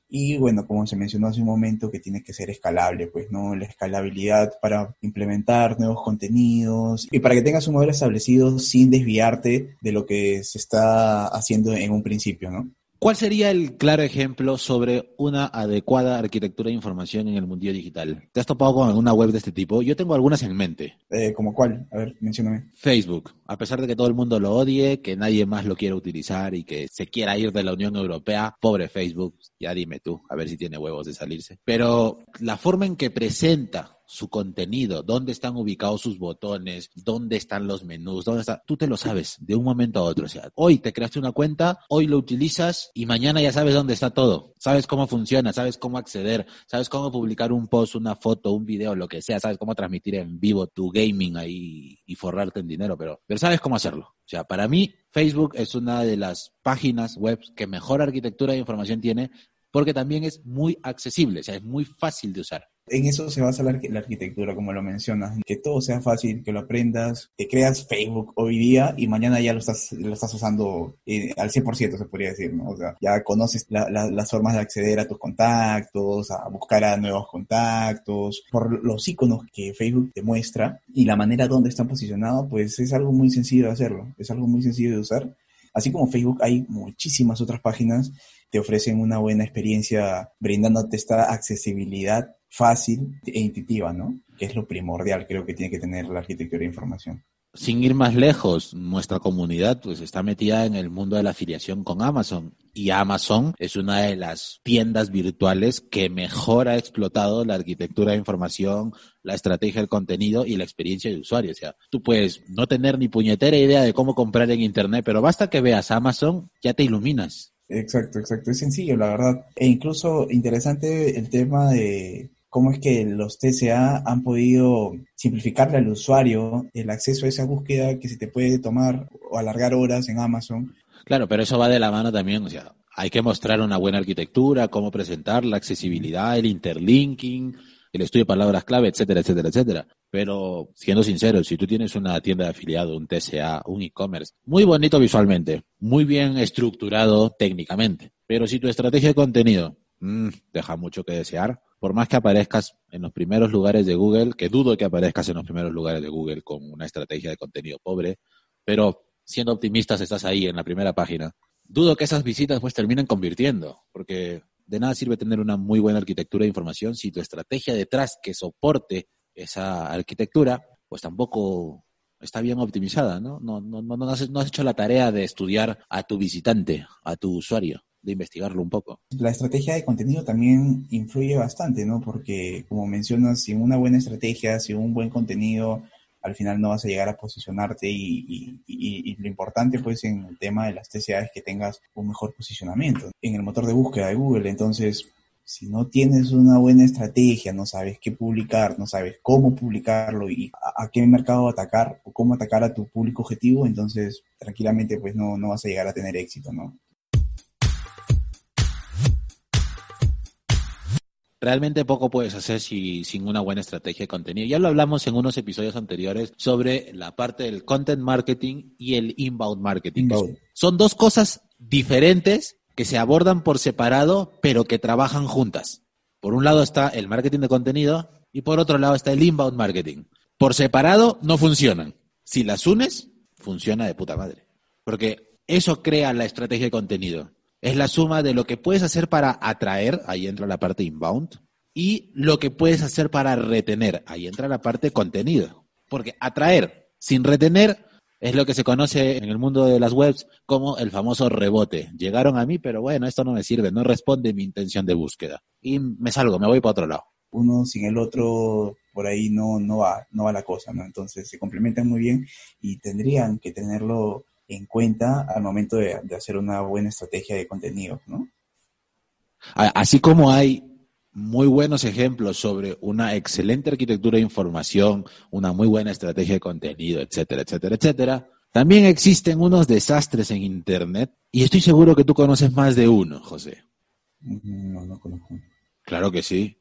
Y 0.10 0.38
bueno, 0.38 0.66
como 0.66 0.88
se 0.88 0.96
mencionó 0.96 1.28
hace 1.28 1.40
un 1.40 1.46
momento, 1.46 1.92
que 1.92 2.00
tiene 2.00 2.24
que 2.24 2.34
ser 2.34 2.50
escalable, 2.50 3.08
pues, 3.08 3.32
¿no? 3.32 3.56
La 3.56 3.66
escalabilidad 3.66 4.54
para 4.60 4.96
implementar 5.02 5.80
nuevos 5.80 6.04
contenidos 6.04 7.08
y 7.12 7.20
para 7.20 7.36
que 7.36 7.44
tengas 7.44 7.68
un 7.68 7.76
modelo 7.76 7.92
establecido 7.92 8.58
sin 8.58 8.90
desviarte 8.90 9.76
de 9.80 9.92
lo 9.92 10.08
que 10.08 10.44
se 10.44 10.58
está 10.58 11.28
haciendo 11.28 11.74
en 11.74 11.92
un 11.92 12.02
principio, 12.02 12.50
¿no? 12.50 12.72
¿Cuál 13.00 13.16
sería 13.16 13.50
el 13.50 13.78
claro 13.78 14.04
ejemplo 14.04 14.58
sobre 14.58 15.16
una 15.18 15.46
adecuada 15.46 16.20
arquitectura 16.20 16.68
de 16.68 16.74
información 16.74 17.30
en 17.30 17.36
el 17.36 17.48
mundo 17.48 17.72
digital? 17.72 18.28
¿Te 18.34 18.42
has 18.42 18.46
topado 18.46 18.74
con 18.74 18.90
alguna 18.90 19.14
web 19.14 19.32
de 19.32 19.38
este 19.38 19.54
tipo? 19.54 19.82
Yo 19.82 19.96
tengo 19.96 20.14
algunas 20.14 20.44
en 20.44 20.54
mente. 20.54 20.98
Eh, 21.10 21.32
¿Como 21.32 21.54
cuál? 21.54 21.88
A 21.94 21.98
ver, 22.00 22.18
mencióname. 22.20 22.72
Facebook. 22.76 23.32
A 23.48 23.58
pesar 23.58 23.80
de 23.80 23.88
que 23.88 23.96
todo 23.96 24.08
el 24.08 24.16
mundo 24.16 24.38
lo 24.38 24.54
odie, 24.54 25.00
que 25.00 25.16
nadie 25.16 25.46
más 25.46 25.64
lo 25.64 25.78
quiera 25.78 25.96
utilizar 25.96 26.54
y 26.54 26.66
que 26.66 26.90
se 26.92 27.08
quiera 27.08 27.38
ir 27.38 27.54
de 27.54 27.64
la 27.64 27.72
Unión 27.72 27.96
Europea, 27.96 28.54
pobre 28.60 28.90
Facebook, 28.90 29.38
ya 29.58 29.74
dime 29.74 30.02
tú, 30.02 30.22
a 30.30 30.36
ver 30.36 30.50
si 30.50 30.58
tiene 30.58 30.78
huevos 30.78 31.08
de 31.08 31.14
salirse. 31.14 31.58
Pero 31.64 32.20
la 32.42 32.58
forma 32.58 32.86
en 32.86 32.98
que 32.98 33.12
presenta 33.12 33.99
su 34.10 34.28
contenido, 34.28 35.04
dónde 35.04 35.32
están 35.32 35.56
ubicados 35.56 36.02
sus 36.02 36.18
botones, 36.18 36.90
dónde 36.96 37.38
están 37.38 37.68
los 37.68 37.84
menús, 37.84 38.26
dónde 38.26 38.42
está, 38.42 38.64
tú 38.66 38.76
te 38.76 38.88
lo 38.88 38.98
sabes 38.98 39.38
de 39.40 39.56
un 39.56 39.64
momento 39.64 40.00
a 40.00 40.04
otro. 40.04 40.26
O 40.26 40.28
sea, 40.28 40.50
hoy 40.56 40.80
te 40.80 40.92
creaste 40.92 41.20
una 41.20 41.32
cuenta, 41.32 41.82
hoy 41.90 42.08
lo 42.08 42.18
utilizas 42.18 42.90
y 42.96 43.06
mañana 43.06 43.40
ya 43.40 43.54
sabes 43.54 43.76
dónde 43.76 43.94
está 43.94 44.10
todo. 44.10 44.56
Sabes 44.58 44.88
cómo 44.88 45.06
funciona, 45.06 45.54
sabes 45.54 45.78
cómo 45.78 46.00
acceder, 46.00 46.48
sabes 46.66 46.90
cómo 46.90 47.12
publicar 47.12 47.54
un 47.54 47.68
post, 47.68 47.94
una 47.94 48.16
foto, 48.16 48.52
un 48.52 48.66
video, 48.66 48.96
lo 48.96 49.08
que 49.08 49.22
sea, 49.22 49.40
sabes 49.40 49.60
cómo 49.60 49.76
transmitir 49.76 50.16
en 50.16 50.40
vivo 50.40 50.66
tu 50.66 50.90
gaming 50.90 51.38
ahí 51.38 52.00
y 52.04 52.16
forrarte 52.16 52.62
en 52.62 52.68
dinero, 52.68 52.98
pero, 52.98 53.22
pero 53.28 53.38
sabes 53.38 53.62
cómo 53.62 53.76
hacerlo. 53.76 54.06
O 54.06 54.28
sea, 54.28 54.44
para 54.44 54.68
mí 54.68 54.92
Facebook 55.12 55.52
es 55.54 55.76
una 55.76 56.04
de 56.04 56.18
las 56.18 56.52
páginas 56.64 57.16
web 57.16 57.40
que 57.56 57.68
mejor 57.68 58.02
arquitectura 58.02 58.54
de 58.54 58.60
información 58.60 59.02
tiene 59.02 59.30
porque 59.72 59.94
también 59.94 60.24
es 60.24 60.44
muy 60.46 60.80
accesible, 60.82 61.42
o 61.42 61.44
sea, 61.44 61.56
es 61.56 61.64
muy 61.64 61.86
fácil 61.86 62.34
de 62.34 62.42
usar. 62.42 62.68
En 62.90 63.06
eso 63.06 63.30
se 63.30 63.42
basa 63.42 63.64
la, 63.64 63.72
arquitectura, 63.72 64.56
como 64.56 64.74
lo 64.74 64.82
mencionas, 64.82 65.38
que 65.46 65.58
todo 65.58 65.82
sea 65.82 66.02
fácil, 66.02 66.44
que 66.44 66.52
lo 66.52 66.60
aprendas, 66.60 67.32
que 67.38 67.48
creas 67.48 67.88
Facebook 67.88 68.34
hoy 68.36 68.58
día 68.58 68.94
y 68.98 69.08
mañana 69.08 69.40
ya 69.40 69.54
lo 69.54 69.60
estás, 69.60 69.94
usando 70.34 70.96
eh, 71.06 71.32
al 71.38 71.50
100%, 71.50 71.98
se 71.98 72.06
podría 72.06 72.30
decir, 72.30 72.54
¿no? 72.54 72.70
O 72.70 72.78
sea, 72.78 72.96
ya 73.02 73.24
conoces 73.24 73.66
las 73.70 74.30
formas 74.30 74.54
de 74.54 74.60
acceder 74.60 75.00
a 75.00 75.08
tus 75.08 75.18
contactos, 75.18 76.32
a 76.32 76.48
buscar 76.50 76.84
a 76.84 76.98
nuevos 76.98 77.28
contactos, 77.30 78.44
por 78.52 78.84
los 78.84 79.08
iconos 79.08 79.46
que 79.54 79.74
Facebook 79.74 80.12
te 80.14 80.22
muestra 80.22 80.82
y 80.94 81.06
la 81.06 81.16
manera 81.16 81.48
donde 81.48 81.70
están 81.70 81.88
posicionados, 81.88 82.48
pues 82.50 82.80
es 82.80 82.94
algo 82.94 83.12
muy 83.12 83.30
sencillo 83.30 83.66
de 83.66 83.72
hacerlo, 83.72 84.14
es 84.18 84.30
algo 84.32 84.48
muy 84.48 84.62
sencillo 84.62 84.92
de 84.92 85.00
usar. 85.00 85.36
Así 85.74 85.92
como 85.92 86.08
Facebook, 86.08 86.40
hay 86.42 86.66
muchísimas 86.68 87.42
otras 87.42 87.62
páginas 87.62 88.12
te 88.50 88.60
ofrecen 88.60 89.00
una 89.00 89.20
buena 89.20 89.44
experiencia 89.44 90.32
brindándote 90.40 90.98
esta 90.98 91.32
accesibilidad 91.32 92.36
fácil 92.50 93.20
e 93.26 93.40
intuitiva, 93.40 93.94
¿no? 93.94 94.20
Que 94.38 94.46
es 94.46 94.56
lo 94.56 94.68
primordial, 94.68 95.28
creo 95.28 95.46
que 95.46 95.54
tiene 95.54 95.70
que 95.70 95.80
tener 95.80 96.06
la 96.06 96.20
arquitectura 96.20 96.60
de 96.60 96.66
información. 96.66 97.24
Sin 97.54 97.84
ir 97.84 97.96
más 97.96 98.14
lejos, 98.14 98.76
nuestra 98.76 99.20
comunidad 99.20 99.82
pues 99.82 100.02
está 100.02 100.22
metida 100.22 100.66
en 100.66 100.76
el 100.76 100.92
mundo 100.92 101.16
de 101.16 101.24
la 101.24 101.32
afiliación 101.32 101.84
con 101.84 102.04
Amazon 102.04 102.54
y 102.74 102.92
Amazon 102.92 103.56
es 103.58 103.76
una 103.76 104.02
de 104.02 104.16
las 104.16 104.62
tiendas 104.64 105.10
virtuales 105.10 105.82
que 105.82 106.10
mejor 106.10 106.68
ha 106.68 106.78
explotado 106.78 107.44
la 107.44 107.56
arquitectura 107.56 108.12
de 108.12 108.20
información, 108.20 108.94
la 109.24 109.34
estrategia 109.34 109.82
del 109.82 109.90
contenido 109.90 110.46
y 110.46 110.58
la 110.58 110.64
experiencia 110.64 111.10
de 111.10 111.20
usuario. 111.20 111.52
O 111.52 111.56
sea, 111.56 111.76
tú 111.90 112.04
puedes 112.04 112.44
no 112.50 112.68
tener 112.68 113.00
ni 113.00 113.08
puñetera 113.08 113.58
idea 113.58 113.82
de 113.82 113.94
cómo 113.94 114.14
comprar 114.14 114.50
en 114.52 114.62
Internet, 114.62 115.04
pero 115.04 115.22
basta 115.22 115.50
que 115.50 115.62
veas 115.62 115.92
Amazon, 115.92 116.52
ya 116.62 116.74
te 116.74 116.84
iluminas. 116.84 117.54
Exacto, 117.68 118.20
exacto. 118.20 118.52
Es 118.52 118.60
sencillo, 118.60 118.96
la 118.96 119.10
verdad. 119.10 119.46
E 119.56 119.68
incluso 119.68 120.28
interesante 120.30 121.18
el 121.18 121.30
tema 121.30 121.72
de 121.72 122.32
cómo 122.50 122.72
es 122.72 122.80
que 122.80 123.06
los 123.06 123.38
TCA 123.38 124.04
han 124.06 124.24
podido 124.24 124.94
simplificarle 125.16 125.78
al 125.78 125.88
usuario 125.88 126.68
el 126.74 126.90
acceso 126.90 127.26
a 127.26 127.30
esa 127.30 127.46
búsqueda 127.46 128.00
que 128.00 128.10
se 128.10 128.18
te 128.18 128.28
puede 128.28 128.60
tomar 128.60 129.08
o 129.30 129.38
alargar 129.38 129.74
horas 129.74 130.10
en 130.10 130.20
Amazon. 130.20 130.76
Claro, 131.06 131.28
pero 131.28 131.44
eso 131.44 131.58
va 131.58 131.70
de 131.70 131.80
la 131.80 131.92
mano 131.92 132.12
también, 132.12 132.44
o 132.44 132.50
sea, 132.50 132.74
hay 132.96 133.10
que 133.10 133.22
mostrar 133.22 133.62
una 133.62 133.78
buena 133.78 134.00
arquitectura, 134.00 134.68
cómo 134.68 134.92
presentar 134.92 135.46
la 135.46 135.58
accesibilidad, 135.58 136.38
el 136.38 136.46
interlinking, 136.46 137.56
el 137.92 138.02
estudio 138.02 138.24
de 138.24 138.28
palabras 138.28 138.64
clave, 138.64 138.90
etcétera, 138.90 139.22
etcétera, 139.22 139.50
etcétera. 139.50 139.88
Pero 140.12 140.70
siendo 140.76 141.04
sincero, 141.04 141.44
si 141.44 141.56
tú 141.58 141.66
tienes 141.66 141.96
una 141.96 142.20
tienda 142.22 142.46
de 142.46 142.52
afiliado, 142.52 142.98
un 142.98 143.08
TCA, 143.08 143.62
un 143.66 143.82
e-commerce, 143.82 144.34
muy 144.46 144.64
bonito 144.64 145.00
visualmente, 145.00 145.64
muy 145.80 146.04
bien 146.04 146.38
estructurado 146.38 147.32
técnicamente, 147.32 148.12
pero 148.28 148.48
si 148.48 148.60
tu 148.60 148.68
estrategia 148.68 149.10
de 149.10 149.16
contenido 149.16 149.78
mm, 150.00 150.30
deja 150.52 150.76
mucho 150.76 151.04
que 151.04 151.14
desear, 151.14 151.62
por 151.80 151.94
más 151.94 152.08
que 152.08 152.18
aparezcas 152.18 152.76
en 152.92 153.02
los 153.02 153.14
primeros 153.14 153.52
lugares 153.52 153.86
de 153.86 153.96
Google, 153.96 154.34
que 154.38 154.50
dudo 154.50 154.76
que 154.76 154.86
aparezcas 154.86 155.30
en 155.30 155.36
los 155.36 155.46
primeros 155.46 155.72
lugares 155.72 156.02
de 156.02 156.10
Google 156.10 156.42
con 156.42 156.60
una 156.72 156.86
estrategia 156.86 157.30
de 157.30 157.38
contenido 157.38 157.80
pobre, 157.82 158.20
pero 158.66 159.06
siendo 159.24 159.54
optimistas 159.54 160.02
estás 160.02 160.26
ahí 160.26 160.48
en 160.48 160.56
la 160.56 160.64
primera 160.64 160.94
página, 160.94 161.32
dudo 161.64 161.96
que 161.96 162.04
esas 162.04 162.24
visitas 162.24 162.60
pues 162.60 162.74
terminen 162.74 163.06
convirtiendo, 163.06 163.84
porque 163.92 164.44
de 164.66 164.80
nada 164.80 164.94
sirve 164.94 165.18
tener 165.18 165.40
una 165.40 165.56
muy 165.56 165.80
buena 165.80 166.00
arquitectura 166.00 166.44
de 166.44 166.50
información 166.50 166.96
si 166.96 167.12
tu 167.12 167.22
estrategia 167.22 167.74
detrás 167.74 168.18
que 168.22 168.34
soporte 168.34 169.08
esa 169.34 169.92
arquitectura, 169.92 170.62
pues 170.88 171.02
tampoco 171.02 171.86
está 172.20 172.42
bien 172.42 172.60
optimizada, 172.60 173.22
¿no? 173.22 173.40
No, 173.40 173.62
no, 173.62 173.82
no, 173.82 173.96
no, 173.96 174.10
has, 174.10 174.22
has 174.22 174.48
hecho 174.48 174.64
la 174.64 174.74
tarea 174.74 175.12
de 175.12 175.24
estudiar 175.24 175.80
a 175.90 176.04
tu 176.04 176.18
visitante, 176.18 176.86
a 177.04 177.16
tu 177.16 177.38
usuario 177.38 177.82
de 178.02 178.14
investigarlo 178.14 178.62
un 178.62 178.70
poco. 178.70 179.00
La 179.10 179.30
estrategia 179.30 179.76
de 179.76 179.86
contenido 179.86 180.24
también 180.24 180.88
influye 180.90 181.36
bastante, 181.38 181.86
¿no? 181.86 182.02
Porque, 182.02 182.66
como 182.70 182.88
mencionas, 182.88 183.42
sin 183.42 183.62
una 183.62 183.78
buena 183.78 183.98
estrategia, 183.98 184.60
sin 184.60 184.78
un 184.78 184.94
buen 184.94 185.10
contenido, 185.10 185.84
al 186.22 186.36
final 186.36 186.60
no 186.60 186.70
vas 186.70 186.84
a 186.86 186.88
llegar 186.88 187.10
a 187.10 187.18
posicionarte 187.18 187.90
y, 187.90 188.62
y, 188.68 189.16
lo 189.16 189.28
importante 189.28 189.80
pues 189.80 190.04
en 190.04 190.26
el 190.26 190.38
tema 190.38 190.68
de 190.68 190.74
las 190.74 190.90
TCA 190.90 191.22
es 191.22 191.32
que 191.34 191.42
tengas 191.42 191.82
un 191.94 192.10
mejor 192.10 192.34
posicionamiento 192.36 193.12
en 193.22 193.36
el 193.36 193.44
motor 193.44 193.66
de 193.66 193.74
búsqueda 193.74 194.08
de 194.08 194.16
Google. 194.16 194.50
Entonces, 194.50 195.10
si 195.44 195.68
no 195.68 195.88
tienes 195.88 196.32
una 196.32 196.60
buena 196.60 196.86
estrategia, 196.86 197.54
no 197.54 197.66
sabes 197.66 197.98
qué 198.00 198.12
publicar, 198.12 198.78
no 198.78 198.86
sabes 198.86 199.16
cómo 199.22 199.56
publicarlo 199.56 200.30
y 200.30 200.52
a, 200.78 200.88
qué 200.90 201.06
mercado 201.08 201.50
atacar 201.50 202.02
o 202.04 202.12
cómo 202.12 202.36
atacar 202.36 202.64
a 202.64 202.74
tu 202.74 202.88
público 202.88 203.24
objetivo, 203.24 203.66
entonces 203.66 204.22
tranquilamente 204.38 205.00
pues 205.00 205.16
no, 205.16 205.38
no 205.38 205.50
vas 205.50 205.66
a 205.66 205.70
llegar 205.70 205.88
a 205.88 205.94
tener 205.94 206.16
éxito, 206.18 206.54
¿no? 206.54 206.78
Realmente 211.42 211.86
poco 211.86 212.10
puedes 212.10 212.36
hacer 212.36 212.60
si, 212.60 213.04
sin 213.04 213.28
una 213.28 213.42
buena 213.42 213.62
estrategia 213.62 214.04
de 214.04 214.08
contenido. 214.08 214.48
Ya 214.48 214.60
lo 214.60 214.68
hablamos 214.68 215.06
en 215.08 215.16
unos 215.16 215.38
episodios 215.38 215.76
anteriores 215.76 216.34
sobre 216.38 216.92
la 216.94 217.16
parte 217.16 217.44
del 217.44 217.66
content 217.66 218.02
marketing 218.02 218.74
y 218.78 218.96
el 218.96 219.14
inbound 219.18 219.62
marketing. 219.62 220.10
Son 220.54 220.78
dos 220.78 220.96
cosas 220.96 221.42
diferentes 221.58 222.58
que 222.76 222.86
se 222.86 222.98
abordan 222.98 223.44
por 223.44 223.60
separado, 223.60 224.34
pero 224.42 224.66
que 224.66 224.80
trabajan 224.80 225.28
juntas. 225.28 225.84
Por 226.20 226.34
un 226.34 226.44
lado 226.44 226.64
está 226.64 226.90
el 226.90 227.08
marketing 227.08 227.40
de 227.40 227.50
contenido 227.50 228.10
y 228.32 228.42
por 228.42 228.60
otro 228.60 228.78
lado 228.78 228.96
está 228.96 229.12
el 229.12 229.24
inbound 229.24 229.58
marketing. 229.58 230.06
Por 230.38 230.54
separado 230.54 231.20
no 231.22 231.38
funcionan. 231.38 231.96
Si 232.24 232.44
las 232.44 232.68
unes, 232.68 233.10
funciona 233.34 233.86
de 233.86 233.96
puta 233.96 234.16
madre. 234.16 234.46
Porque 234.84 235.38
eso 235.48 235.82
crea 235.82 236.14
la 236.14 236.26
estrategia 236.26 236.68
de 236.68 236.72
contenido 236.72 237.32
es 237.62 237.76
la 237.76 237.88
suma 237.88 238.24
de 238.24 238.34
lo 238.34 238.46
que 238.46 238.58
puedes 238.58 238.84
hacer 238.84 239.10
para 239.10 239.38
atraer, 239.42 240.02
ahí 240.06 240.28
entra 240.28 240.48
la 240.48 240.60
parte 240.60 240.84
inbound, 240.84 241.40
y 241.74 242.12
lo 242.14 242.40
que 242.40 242.52
puedes 242.52 242.82
hacer 242.82 243.10
para 243.10 243.36
retener, 243.36 244.04
ahí 244.06 244.28
entra 244.28 244.48
la 244.48 244.62
parte 244.62 244.92
contenido. 244.92 245.66
Porque 245.88 246.16
atraer 246.20 246.90
sin 247.00 247.24
retener 247.24 247.86
es 248.20 248.36
lo 248.36 248.46
que 248.46 248.54
se 248.54 248.64
conoce 248.64 249.18
en 249.18 249.24
el 249.24 249.38
mundo 249.38 249.66
de 249.66 249.80
las 249.80 249.94
webs 249.94 250.28
como 250.46 250.78
el 250.78 250.92
famoso 250.92 251.30
rebote. 251.30 251.92
Llegaron 251.98 252.38
a 252.38 252.46
mí, 252.46 252.60
pero 252.60 252.82
bueno, 252.82 253.08
esto 253.08 253.24
no 253.24 253.32
me 253.32 253.44
sirve, 253.44 253.72
no 253.72 253.84
responde 253.84 254.34
mi 254.34 254.44
intención 254.44 254.86
de 254.86 254.94
búsqueda. 254.94 255.42
Y 255.62 255.80
me 255.80 256.12
salgo, 256.12 256.38
me 256.38 256.48
voy 256.48 256.60
para 256.60 256.72
otro 256.72 256.88
lado. 256.88 257.04
Uno 257.32 257.64
sin 257.66 257.86
el 257.86 257.98
otro, 257.98 258.76
por 258.92 259.08
ahí 259.08 259.30
no, 259.30 259.60
no 259.60 259.78
va, 259.78 260.06
no 260.12 260.26
va 260.26 260.34
la 260.34 260.44
cosa, 260.44 260.74
¿no? 260.74 260.84
Entonces 260.84 261.30
se 261.30 261.40
complementan 261.40 261.88
muy 261.88 262.00
bien 262.00 262.28
y 262.60 262.78
tendrían 262.80 263.40
que 263.40 263.52
tenerlo 263.52 264.26
en 264.50 264.66
cuenta 264.66 265.28
al 265.34 265.44
momento 265.44 265.78
de, 265.78 266.02
hacer 266.16 266.36
una 266.36 266.62
buena 266.62 266.90
estrategia 266.90 267.36
de 267.36 267.48
contenido, 267.48 268.02
¿no? 268.08 268.28
Así 269.56 270.00
como 270.00 270.32
hay 270.32 270.64
muy 271.14 271.48
buenos 271.48 271.86
ejemplos 271.86 272.38
sobre 272.38 272.78
una 272.82 273.16
excelente 273.16 273.70
arquitectura 273.70 274.18
de 274.18 274.24
información, 274.24 275.06
una 275.32 275.54
muy 275.54 275.68
buena 275.68 275.92
estrategia 275.92 276.34
de 276.34 276.40
contenido, 276.40 277.02
etcétera, 277.02 277.44
etcétera, 277.44 277.76
etcétera. 277.76 278.30
También 278.52 278.86
existen 278.86 279.40
unos 279.40 279.68
desastres 279.68 280.32
en 280.32 280.44
Internet 280.44 281.12
y 281.32 281.44
estoy 281.44 281.62
seguro 281.62 281.96
que 281.96 282.04
tú 282.04 282.14
conoces 282.14 282.52
más 282.52 282.76
de 282.76 282.88
uno, 282.88 283.22
José. 283.22 283.64
No, 284.20 284.86
no 284.86 285.00
conozco. 285.00 285.40
Claro 285.84 286.12
que 286.12 286.24
sí. 286.24 286.58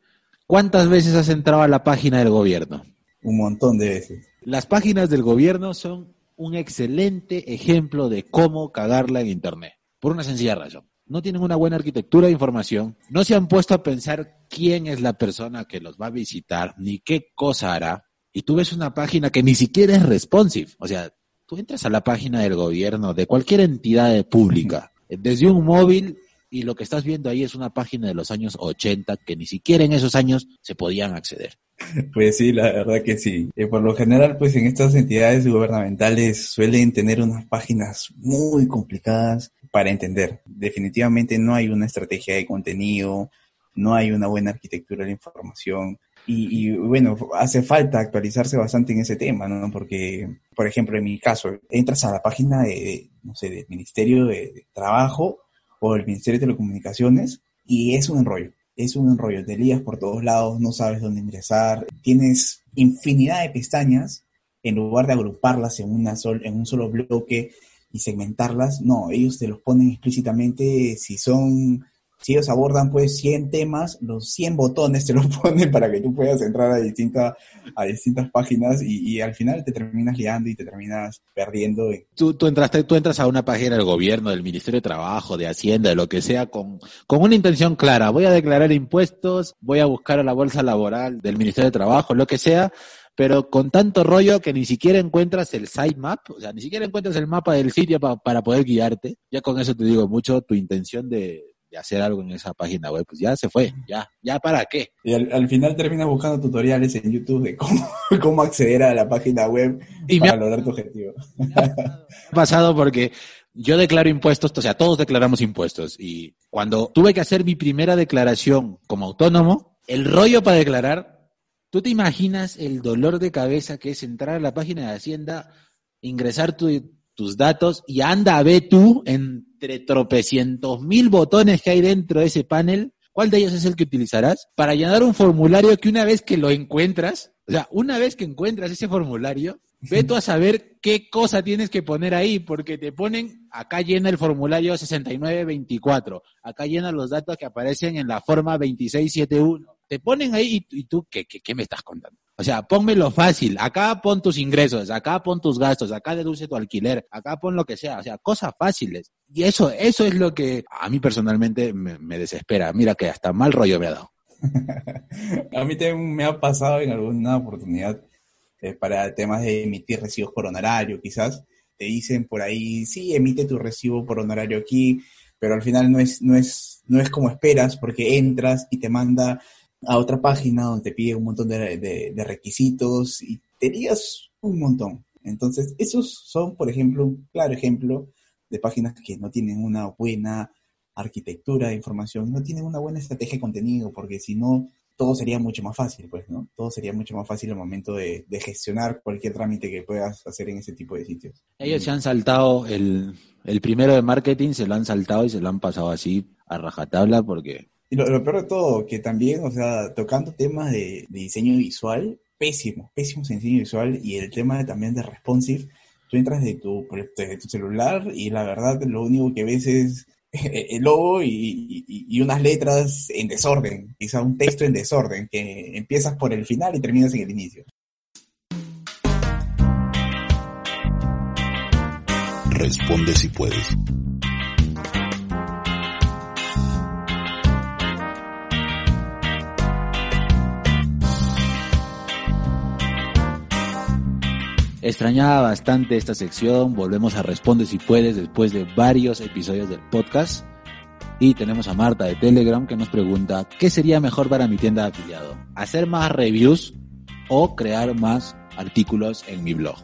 ¿Cuántas 0.46 0.88
veces 0.88 1.14
has 1.14 1.28
entrado 1.30 1.62
a 1.62 1.68
la 1.68 1.82
página 1.82 2.18
del 2.18 2.30
gobierno? 2.30 2.84
Un 3.22 3.38
montón 3.38 3.78
de 3.78 3.88
veces. 3.88 4.26
Las 4.42 4.66
páginas 4.66 5.10
del 5.10 5.22
gobierno 5.22 5.74
son 5.74 6.14
un 6.38 6.54
excelente 6.54 7.52
ejemplo 7.52 8.08
de 8.08 8.24
cómo 8.24 8.72
cagarla 8.72 9.20
en 9.20 9.26
Internet. 9.26 9.74
Por 9.98 10.12
una 10.12 10.22
sencilla 10.22 10.54
razón. 10.54 10.88
No 11.04 11.20
tienen 11.20 11.42
una 11.42 11.56
buena 11.56 11.76
arquitectura 11.76 12.26
de 12.26 12.32
información, 12.32 12.96
no 13.10 13.24
se 13.24 13.34
han 13.34 13.48
puesto 13.48 13.74
a 13.74 13.82
pensar 13.82 14.44
quién 14.48 14.86
es 14.86 15.00
la 15.00 15.14
persona 15.14 15.64
que 15.64 15.80
los 15.80 15.96
va 15.96 16.06
a 16.06 16.10
visitar, 16.10 16.74
ni 16.78 17.00
qué 17.00 17.32
cosa 17.34 17.74
hará. 17.74 18.04
Y 18.32 18.42
tú 18.42 18.56
ves 18.56 18.72
una 18.72 18.94
página 18.94 19.30
que 19.30 19.42
ni 19.42 19.54
siquiera 19.54 19.96
es 19.96 20.02
responsive. 20.02 20.70
O 20.78 20.86
sea, 20.86 21.12
tú 21.46 21.56
entras 21.56 21.84
a 21.86 21.90
la 21.90 22.04
página 22.04 22.42
del 22.42 22.54
gobierno, 22.54 23.14
de 23.14 23.26
cualquier 23.26 23.60
entidad 23.60 24.24
pública, 24.28 24.92
desde 25.08 25.50
un 25.50 25.64
móvil, 25.64 26.18
y 26.50 26.62
lo 26.62 26.74
que 26.74 26.84
estás 26.84 27.04
viendo 27.04 27.30
ahí 27.30 27.42
es 27.42 27.54
una 27.54 27.70
página 27.74 28.06
de 28.06 28.14
los 28.14 28.30
años 28.30 28.56
80 28.58 29.16
que 29.16 29.34
ni 29.34 29.46
siquiera 29.46 29.84
en 29.84 29.92
esos 29.92 30.14
años 30.14 30.46
se 30.60 30.74
podían 30.74 31.14
acceder. 31.14 31.58
Pues 32.12 32.36
sí, 32.36 32.52
la 32.52 32.72
verdad 32.72 33.02
que 33.02 33.18
sí. 33.18 33.50
Eh, 33.56 33.66
por 33.66 33.82
lo 33.82 33.94
general, 33.94 34.36
pues 34.36 34.54
en 34.56 34.66
estas 34.66 34.94
entidades 34.94 35.46
gubernamentales 35.46 36.50
suelen 36.50 36.92
tener 36.92 37.20
unas 37.22 37.46
páginas 37.46 38.12
muy 38.16 38.66
complicadas 38.66 39.52
para 39.70 39.90
entender. 39.90 40.42
Definitivamente 40.44 41.38
no 41.38 41.54
hay 41.54 41.68
una 41.68 41.86
estrategia 41.86 42.34
de 42.34 42.46
contenido, 42.46 43.30
no 43.74 43.94
hay 43.94 44.10
una 44.10 44.26
buena 44.26 44.50
arquitectura 44.50 45.00
de 45.00 45.06
la 45.06 45.12
información. 45.12 45.98
Y, 46.30 46.72
bueno, 46.72 47.16
hace 47.32 47.62
falta 47.62 48.00
actualizarse 48.00 48.58
bastante 48.58 48.92
en 48.92 49.00
ese 49.00 49.16
tema, 49.16 49.48
¿no? 49.48 49.70
Porque, 49.70 50.28
por 50.54 50.66
ejemplo, 50.66 50.98
en 50.98 51.04
mi 51.04 51.18
caso, 51.18 51.58
entras 51.70 52.04
a 52.04 52.12
la 52.12 52.20
página 52.20 52.64
de, 52.64 53.08
no 53.22 53.34
sé, 53.34 53.48
del 53.48 53.64
Ministerio 53.70 54.26
de 54.26 54.66
Trabajo 54.74 55.38
o 55.80 55.94
del 55.94 56.04
Ministerio 56.04 56.38
de 56.38 56.44
Telecomunicaciones 56.44 57.40
y 57.64 57.94
es 57.94 58.10
un 58.10 58.18
enrollo 58.18 58.52
es 58.78 58.94
un 58.94 59.10
enrollo, 59.10 59.44
te 59.44 59.58
lías 59.58 59.82
por 59.82 59.98
todos 59.98 60.22
lados, 60.22 60.60
no 60.60 60.70
sabes 60.70 61.02
dónde 61.02 61.20
ingresar, 61.20 61.84
tienes 62.00 62.62
infinidad 62.76 63.42
de 63.42 63.50
pestañas, 63.50 64.24
en 64.62 64.76
lugar 64.76 65.08
de 65.08 65.14
agruparlas 65.14 65.80
en, 65.80 65.90
una 65.90 66.14
sol, 66.14 66.42
en 66.44 66.54
un 66.54 66.64
solo 66.64 66.88
bloque 66.88 67.50
y 67.90 67.98
segmentarlas, 67.98 68.80
no, 68.80 69.10
ellos 69.10 69.38
te 69.38 69.48
los 69.48 69.60
ponen 69.60 69.90
explícitamente 69.90 70.96
si 70.96 71.18
son 71.18 71.84
si 72.20 72.32
ellos 72.32 72.48
abordan 72.48 72.90
pues 72.90 73.16
100 73.18 73.50
temas, 73.50 73.98
los 74.00 74.32
100 74.32 74.56
botones 74.56 75.06
te 75.06 75.12
los 75.12 75.26
ponen 75.42 75.70
para 75.70 75.90
que 75.90 76.00
tú 76.00 76.14
puedas 76.14 76.42
entrar 76.42 76.72
a, 76.72 76.78
distintas 76.78 77.34
a 77.74 77.84
distintas 77.84 78.30
páginas 78.30 78.82
y, 78.82 79.20
al 79.20 79.34
final 79.34 79.64
te 79.64 79.72
terminas 79.72 80.16
liando 80.16 80.48
y 80.48 80.54
te 80.54 80.64
terminas 80.64 81.22
perdiendo. 81.34 81.90
Tú, 82.14 82.34
tú, 82.34 82.46
entraste, 82.46 82.84
tú 82.84 82.94
entras 82.94 83.20
a 83.20 83.26
una 83.26 83.44
página 83.44 83.76
del 83.76 83.84
gobierno, 83.84 84.30
del 84.30 84.42
Ministerio 84.42 84.78
de 84.78 84.82
Trabajo, 84.82 85.36
de 85.36 85.48
Hacienda, 85.48 85.90
de 85.90 85.96
lo 85.96 86.08
que 86.08 86.22
sea, 86.22 86.46
con, 86.46 86.78
con 87.06 87.22
una 87.22 87.34
intención 87.34 87.76
clara. 87.76 88.10
Voy 88.10 88.24
a 88.24 88.30
declarar 88.30 88.72
impuestos, 88.72 89.54
voy 89.60 89.80
a 89.80 89.86
buscar 89.86 90.18
a 90.18 90.24
la 90.24 90.32
bolsa 90.32 90.62
laboral 90.62 91.20
del 91.20 91.36
Ministerio 91.36 91.68
de 91.68 91.72
Trabajo, 91.72 92.14
lo 92.14 92.26
que 92.26 92.38
sea, 92.38 92.72
pero 93.14 93.50
con 93.50 93.70
tanto 93.70 94.04
rollo 94.04 94.40
que 94.40 94.52
ni 94.52 94.64
siquiera 94.64 94.98
encuentras 94.98 95.52
el 95.54 95.66
sitemap, 95.66 96.30
o 96.30 96.40
sea, 96.40 96.52
ni 96.52 96.60
siquiera 96.60 96.84
encuentras 96.84 97.16
el 97.16 97.26
mapa 97.26 97.54
del 97.54 97.72
sitio 97.72 97.98
para 97.98 98.42
poder 98.42 98.64
guiarte. 98.64 99.16
Ya 99.30 99.40
con 99.40 99.58
eso 99.58 99.74
te 99.74 99.84
digo 99.84 100.08
mucho 100.08 100.40
tu 100.42 100.54
intención 100.54 101.08
de, 101.08 101.42
de 101.70 101.78
hacer 101.78 102.00
algo 102.00 102.22
en 102.22 102.32
esa 102.32 102.54
página 102.54 102.90
web, 102.90 103.04
pues 103.06 103.20
ya 103.20 103.36
se 103.36 103.48
fue, 103.48 103.72
ya, 103.86 104.08
ya 104.22 104.38
para 104.38 104.64
qué. 104.64 104.92
Y 105.04 105.14
al, 105.14 105.48
final 105.48 105.76
terminas 105.76 106.06
buscando 106.06 106.40
tutoriales 106.40 106.94
en 106.94 107.12
YouTube 107.12 107.42
de 107.42 107.56
cómo, 107.56 107.88
cómo 108.20 108.42
acceder 108.42 108.82
a 108.82 108.94
la 108.94 109.08
página 109.08 109.46
web 109.48 109.80
y 110.06 110.20
para 110.20 110.36
lograr 110.36 110.62
tu 110.62 110.70
objetivo. 110.70 111.12
ha 111.54 112.04
pasado 112.34 112.74
porque 112.74 113.12
yo 113.52 113.76
declaro 113.76 114.08
impuestos, 114.08 114.52
o 114.56 114.62
sea, 114.62 114.74
todos 114.74 114.98
declaramos 114.98 115.40
impuestos. 115.40 115.96
Y 115.98 116.36
cuando 116.50 116.90
tuve 116.94 117.12
que 117.12 117.20
hacer 117.20 117.44
mi 117.44 117.56
primera 117.56 117.96
declaración 117.96 118.78
como 118.86 119.06
autónomo, 119.06 119.78
el 119.86 120.04
rollo 120.04 120.42
para 120.42 120.58
declarar, 120.58 121.30
¿tú 121.70 121.82
te 121.82 121.90
imaginas 121.90 122.56
el 122.56 122.82
dolor 122.82 123.18
de 123.18 123.32
cabeza 123.32 123.78
que 123.78 123.90
es 123.90 124.02
entrar 124.02 124.36
a 124.36 124.40
la 124.40 124.54
página 124.54 124.88
de 124.88 124.96
Hacienda, 124.96 125.52
ingresar 126.00 126.56
tu, 126.56 126.68
tus 127.14 127.36
datos 127.36 127.82
y 127.86 128.00
anda 128.00 128.38
a 128.38 128.42
ver 128.44 128.68
tú 128.68 129.02
entre 129.58 129.80
tropecientos 129.80 130.80
mil 130.82 131.08
botones 131.08 131.62
que 131.62 131.70
hay 131.70 131.80
dentro 131.80 132.20
de 132.20 132.26
ese 132.26 132.44
panel, 132.44 132.92
¿cuál 133.10 133.28
de 133.28 133.38
ellos 133.38 133.52
es 133.52 133.64
el 133.64 133.74
que 133.74 133.82
utilizarás? 133.82 134.46
Para 134.54 134.76
llenar 134.76 135.02
un 135.02 135.14
formulario 135.14 135.76
que 135.76 135.88
una 135.88 136.04
vez 136.04 136.22
que 136.22 136.36
lo 136.36 136.50
encuentras, 136.50 137.32
o 137.48 137.52
sea, 137.52 137.66
una 137.72 137.98
vez 137.98 138.14
que 138.14 138.24
encuentras 138.24 138.70
ese 138.70 138.86
formulario, 138.86 139.60
ve 139.80 140.04
tú 140.04 140.14
a 140.14 140.20
saber 140.20 140.78
qué 140.80 141.10
cosa 141.10 141.42
tienes 141.42 141.70
que 141.70 141.82
poner 141.82 142.14
ahí, 142.14 142.38
porque 142.38 142.78
te 142.78 142.92
ponen, 142.92 143.48
acá 143.50 143.80
llena 143.80 144.10
el 144.10 144.18
formulario 144.18 144.78
6924, 144.78 146.22
acá 146.44 146.66
llena 146.66 146.92
los 146.92 147.10
datos 147.10 147.36
que 147.36 147.46
aparecen 147.46 147.96
en 147.96 148.06
la 148.06 148.20
forma 148.20 148.52
2671. 148.52 149.66
Te 149.88 149.98
ponen 149.98 150.36
ahí 150.36 150.64
y, 150.70 150.84
tú, 150.84 151.04
¿qué, 151.10 151.24
qué, 151.24 151.40
qué 151.40 151.54
me 151.56 151.64
estás 151.64 151.82
contando? 151.82 152.20
O 152.40 152.44
sea, 152.44 152.62
pónmelo 152.62 153.10
fácil. 153.10 153.56
Acá 153.58 154.00
pon 154.00 154.22
tus 154.22 154.38
ingresos, 154.38 154.90
acá 154.90 155.20
pon 155.24 155.40
tus 155.40 155.58
gastos, 155.58 155.90
acá 155.90 156.14
deduce 156.14 156.46
tu 156.46 156.54
alquiler, 156.54 157.04
acá 157.10 157.36
pon 157.36 157.56
lo 157.56 157.64
que 157.64 157.76
sea. 157.76 157.98
O 157.98 158.02
sea, 158.04 158.16
cosas 158.16 158.52
fáciles. 158.56 159.10
Y 159.28 159.42
eso, 159.42 159.70
eso 159.70 160.06
es 160.06 160.14
lo 160.14 160.32
que 160.32 160.64
a 160.70 160.88
mí 160.88 161.00
personalmente 161.00 161.72
me, 161.72 162.16
desespera. 162.16 162.72
Mira 162.72 162.94
que 162.94 163.08
hasta 163.08 163.32
mal 163.32 163.52
rollo 163.52 163.80
me 163.80 163.88
ha 163.88 163.90
dado. 163.90 164.12
a 165.52 165.64
mí 165.64 165.76
también 165.76 166.14
me 166.14 166.24
ha 166.24 166.38
pasado 166.38 166.80
en 166.80 166.92
alguna 166.92 167.36
oportunidad 167.36 168.00
eh, 168.60 168.72
para 168.72 169.12
temas 169.16 169.42
de 169.42 169.64
emitir 169.64 170.00
recibos 170.00 170.32
por 170.32 170.46
honorario, 170.46 171.00
quizás. 171.00 171.44
Te 171.76 171.86
dicen 171.86 172.24
por 172.28 172.40
ahí, 172.40 172.86
sí, 172.86 173.16
emite 173.16 173.46
tu 173.46 173.58
recibo 173.58 174.06
por 174.06 174.20
honorario 174.20 174.58
aquí, 174.58 175.00
pero 175.40 175.54
al 175.54 175.62
final 175.62 175.90
no 175.90 175.98
es, 175.98 176.22
no 176.22 176.36
es, 176.36 176.82
no 176.86 177.00
es 177.00 177.10
como 177.10 177.30
esperas 177.30 177.76
porque 177.76 178.16
entras 178.16 178.68
y 178.70 178.78
te 178.78 178.88
manda 178.88 179.40
a 179.86 179.98
otra 179.98 180.20
página 180.20 180.64
donde 180.64 180.90
te 180.90 180.94
pide 180.94 181.14
un 181.14 181.24
montón 181.24 181.48
de, 181.48 182.24
requisitos 182.26 183.22
y 183.22 183.40
te 183.58 183.70
digas 183.70 184.30
un 184.40 184.58
montón. 184.58 185.04
Entonces, 185.22 185.74
esos 185.78 186.22
son, 186.26 186.56
por 186.56 186.70
ejemplo, 186.70 187.04
un 187.04 187.28
claro 187.32 187.52
ejemplo 187.52 188.08
de 188.48 188.58
páginas 188.58 188.94
que 189.04 189.18
no 189.18 189.30
tienen 189.30 189.62
una 189.62 189.86
buena 189.86 190.50
arquitectura 190.94 191.68
de 191.68 191.74
información, 191.74 192.32
no 192.32 192.42
tienen 192.42 192.64
una 192.64 192.78
buena 192.78 192.98
estrategia 192.98 193.34
de 193.34 193.40
contenido, 193.40 193.92
porque 193.92 194.18
si 194.18 194.34
no, 194.34 194.68
todo 194.96 195.14
sería 195.14 195.38
mucho 195.38 195.62
más 195.62 195.76
fácil, 195.76 196.08
pues, 196.08 196.28
¿no? 196.28 196.48
Todo 196.56 196.72
sería 196.72 196.92
mucho 196.92 197.14
más 197.14 197.26
fácil 197.26 197.50
al 197.50 197.56
momento 197.56 197.94
de, 197.94 198.26
gestionar 198.44 199.00
cualquier 199.02 199.32
trámite 199.32 199.70
que 199.70 199.82
puedas 199.82 200.26
hacer 200.26 200.48
en 200.48 200.58
ese 200.58 200.72
tipo 200.72 200.96
de 200.96 201.04
sitios. 201.04 201.44
Ellos 201.58 201.84
se 201.84 201.90
han 201.92 202.02
saltado 202.02 202.66
el, 202.66 203.14
primero 203.62 203.94
de 203.94 204.02
marketing, 204.02 204.52
se 204.52 204.66
lo 204.66 204.74
han 204.74 204.84
saltado 204.84 205.24
y 205.24 205.30
se 205.30 205.40
lo 205.40 205.48
han 205.48 205.60
pasado 205.60 205.90
así 205.90 206.26
a 206.46 206.58
rajatabla 206.58 207.22
porque... 207.22 207.70
Y 207.90 207.96
lo, 207.96 208.22
peor 208.22 208.42
de 208.42 208.48
todo, 208.48 208.86
que 208.86 208.98
también, 208.98 209.42
o 209.44 209.50
sea, 209.50 209.94
tocando 209.94 210.32
temas 210.32 210.72
de, 210.72 211.06
diseño 211.08 211.56
visual, 211.56 212.20
pésimo, 212.36 212.92
pésimo 212.94 213.22
diseño 213.22 213.60
visual 213.60 213.98
y 214.02 214.16
el 214.16 214.30
tema 214.30 214.64
también 214.66 214.94
de 214.94 215.02
responsive, 215.02 215.68
tú 216.10 216.16
entras 216.18 216.42
de 216.42 216.54
tu, 216.56 216.86
de 217.16 217.40
celular 217.40 218.06
y 218.12 218.28
la 218.28 218.42
verdad 218.42 218.82
lo 218.82 219.02
único 219.02 219.32
que 219.34 219.44
ves 219.44 219.66
es 219.66 220.06
el 220.32 220.82
logo 220.82 221.22
y, 221.22 222.20
unas 222.20 222.42
letras 222.42 223.08
en 223.08 223.28
desorden, 223.28 223.94
quizá 223.98 224.20
un 224.20 224.36
texto 224.36 224.64
en 224.64 224.74
desorden, 224.74 225.28
que 225.30 225.76
empiezas 225.78 226.16
por 226.16 226.34
el 226.34 226.44
final 226.44 226.74
y 226.74 226.80
terminas 226.80 227.14
en 227.14 227.22
el 227.22 227.30
inicio. 227.30 227.64
Responde 232.50 233.14
si 233.14 233.28
puedes. 233.28 233.76
Extrañaba 244.88 245.42
bastante 245.42 245.98
esta 245.98 246.14
sección, 246.14 246.74
volvemos 246.74 247.14
a 247.14 247.22
Responde 247.22 247.66
si 247.66 247.76
puedes 247.76 248.16
después 248.16 248.54
de 248.54 248.64
varios 248.74 249.20
episodios 249.20 249.68
del 249.68 249.80
podcast. 249.90 250.46
Y 251.20 251.34
tenemos 251.34 251.68
a 251.68 251.74
Marta 251.74 252.06
de 252.06 252.14
Telegram 252.14 252.66
que 252.66 252.74
nos 252.74 252.88
pregunta, 252.88 253.46
¿qué 253.58 253.68
sería 253.68 254.00
mejor 254.00 254.30
para 254.30 254.48
mi 254.48 254.56
tienda 254.56 254.84
de 254.84 254.88
afiliado? 254.88 255.36
¿Hacer 255.54 255.86
más 255.86 256.10
reviews 256.10 256.72
o 257.28 257.54
crear 257.54 257.94
más 257.96 258.34
artículos 258.56 259.26
en 259.28 259.44
mi 259.44 259.52
blog? 259.52 259.76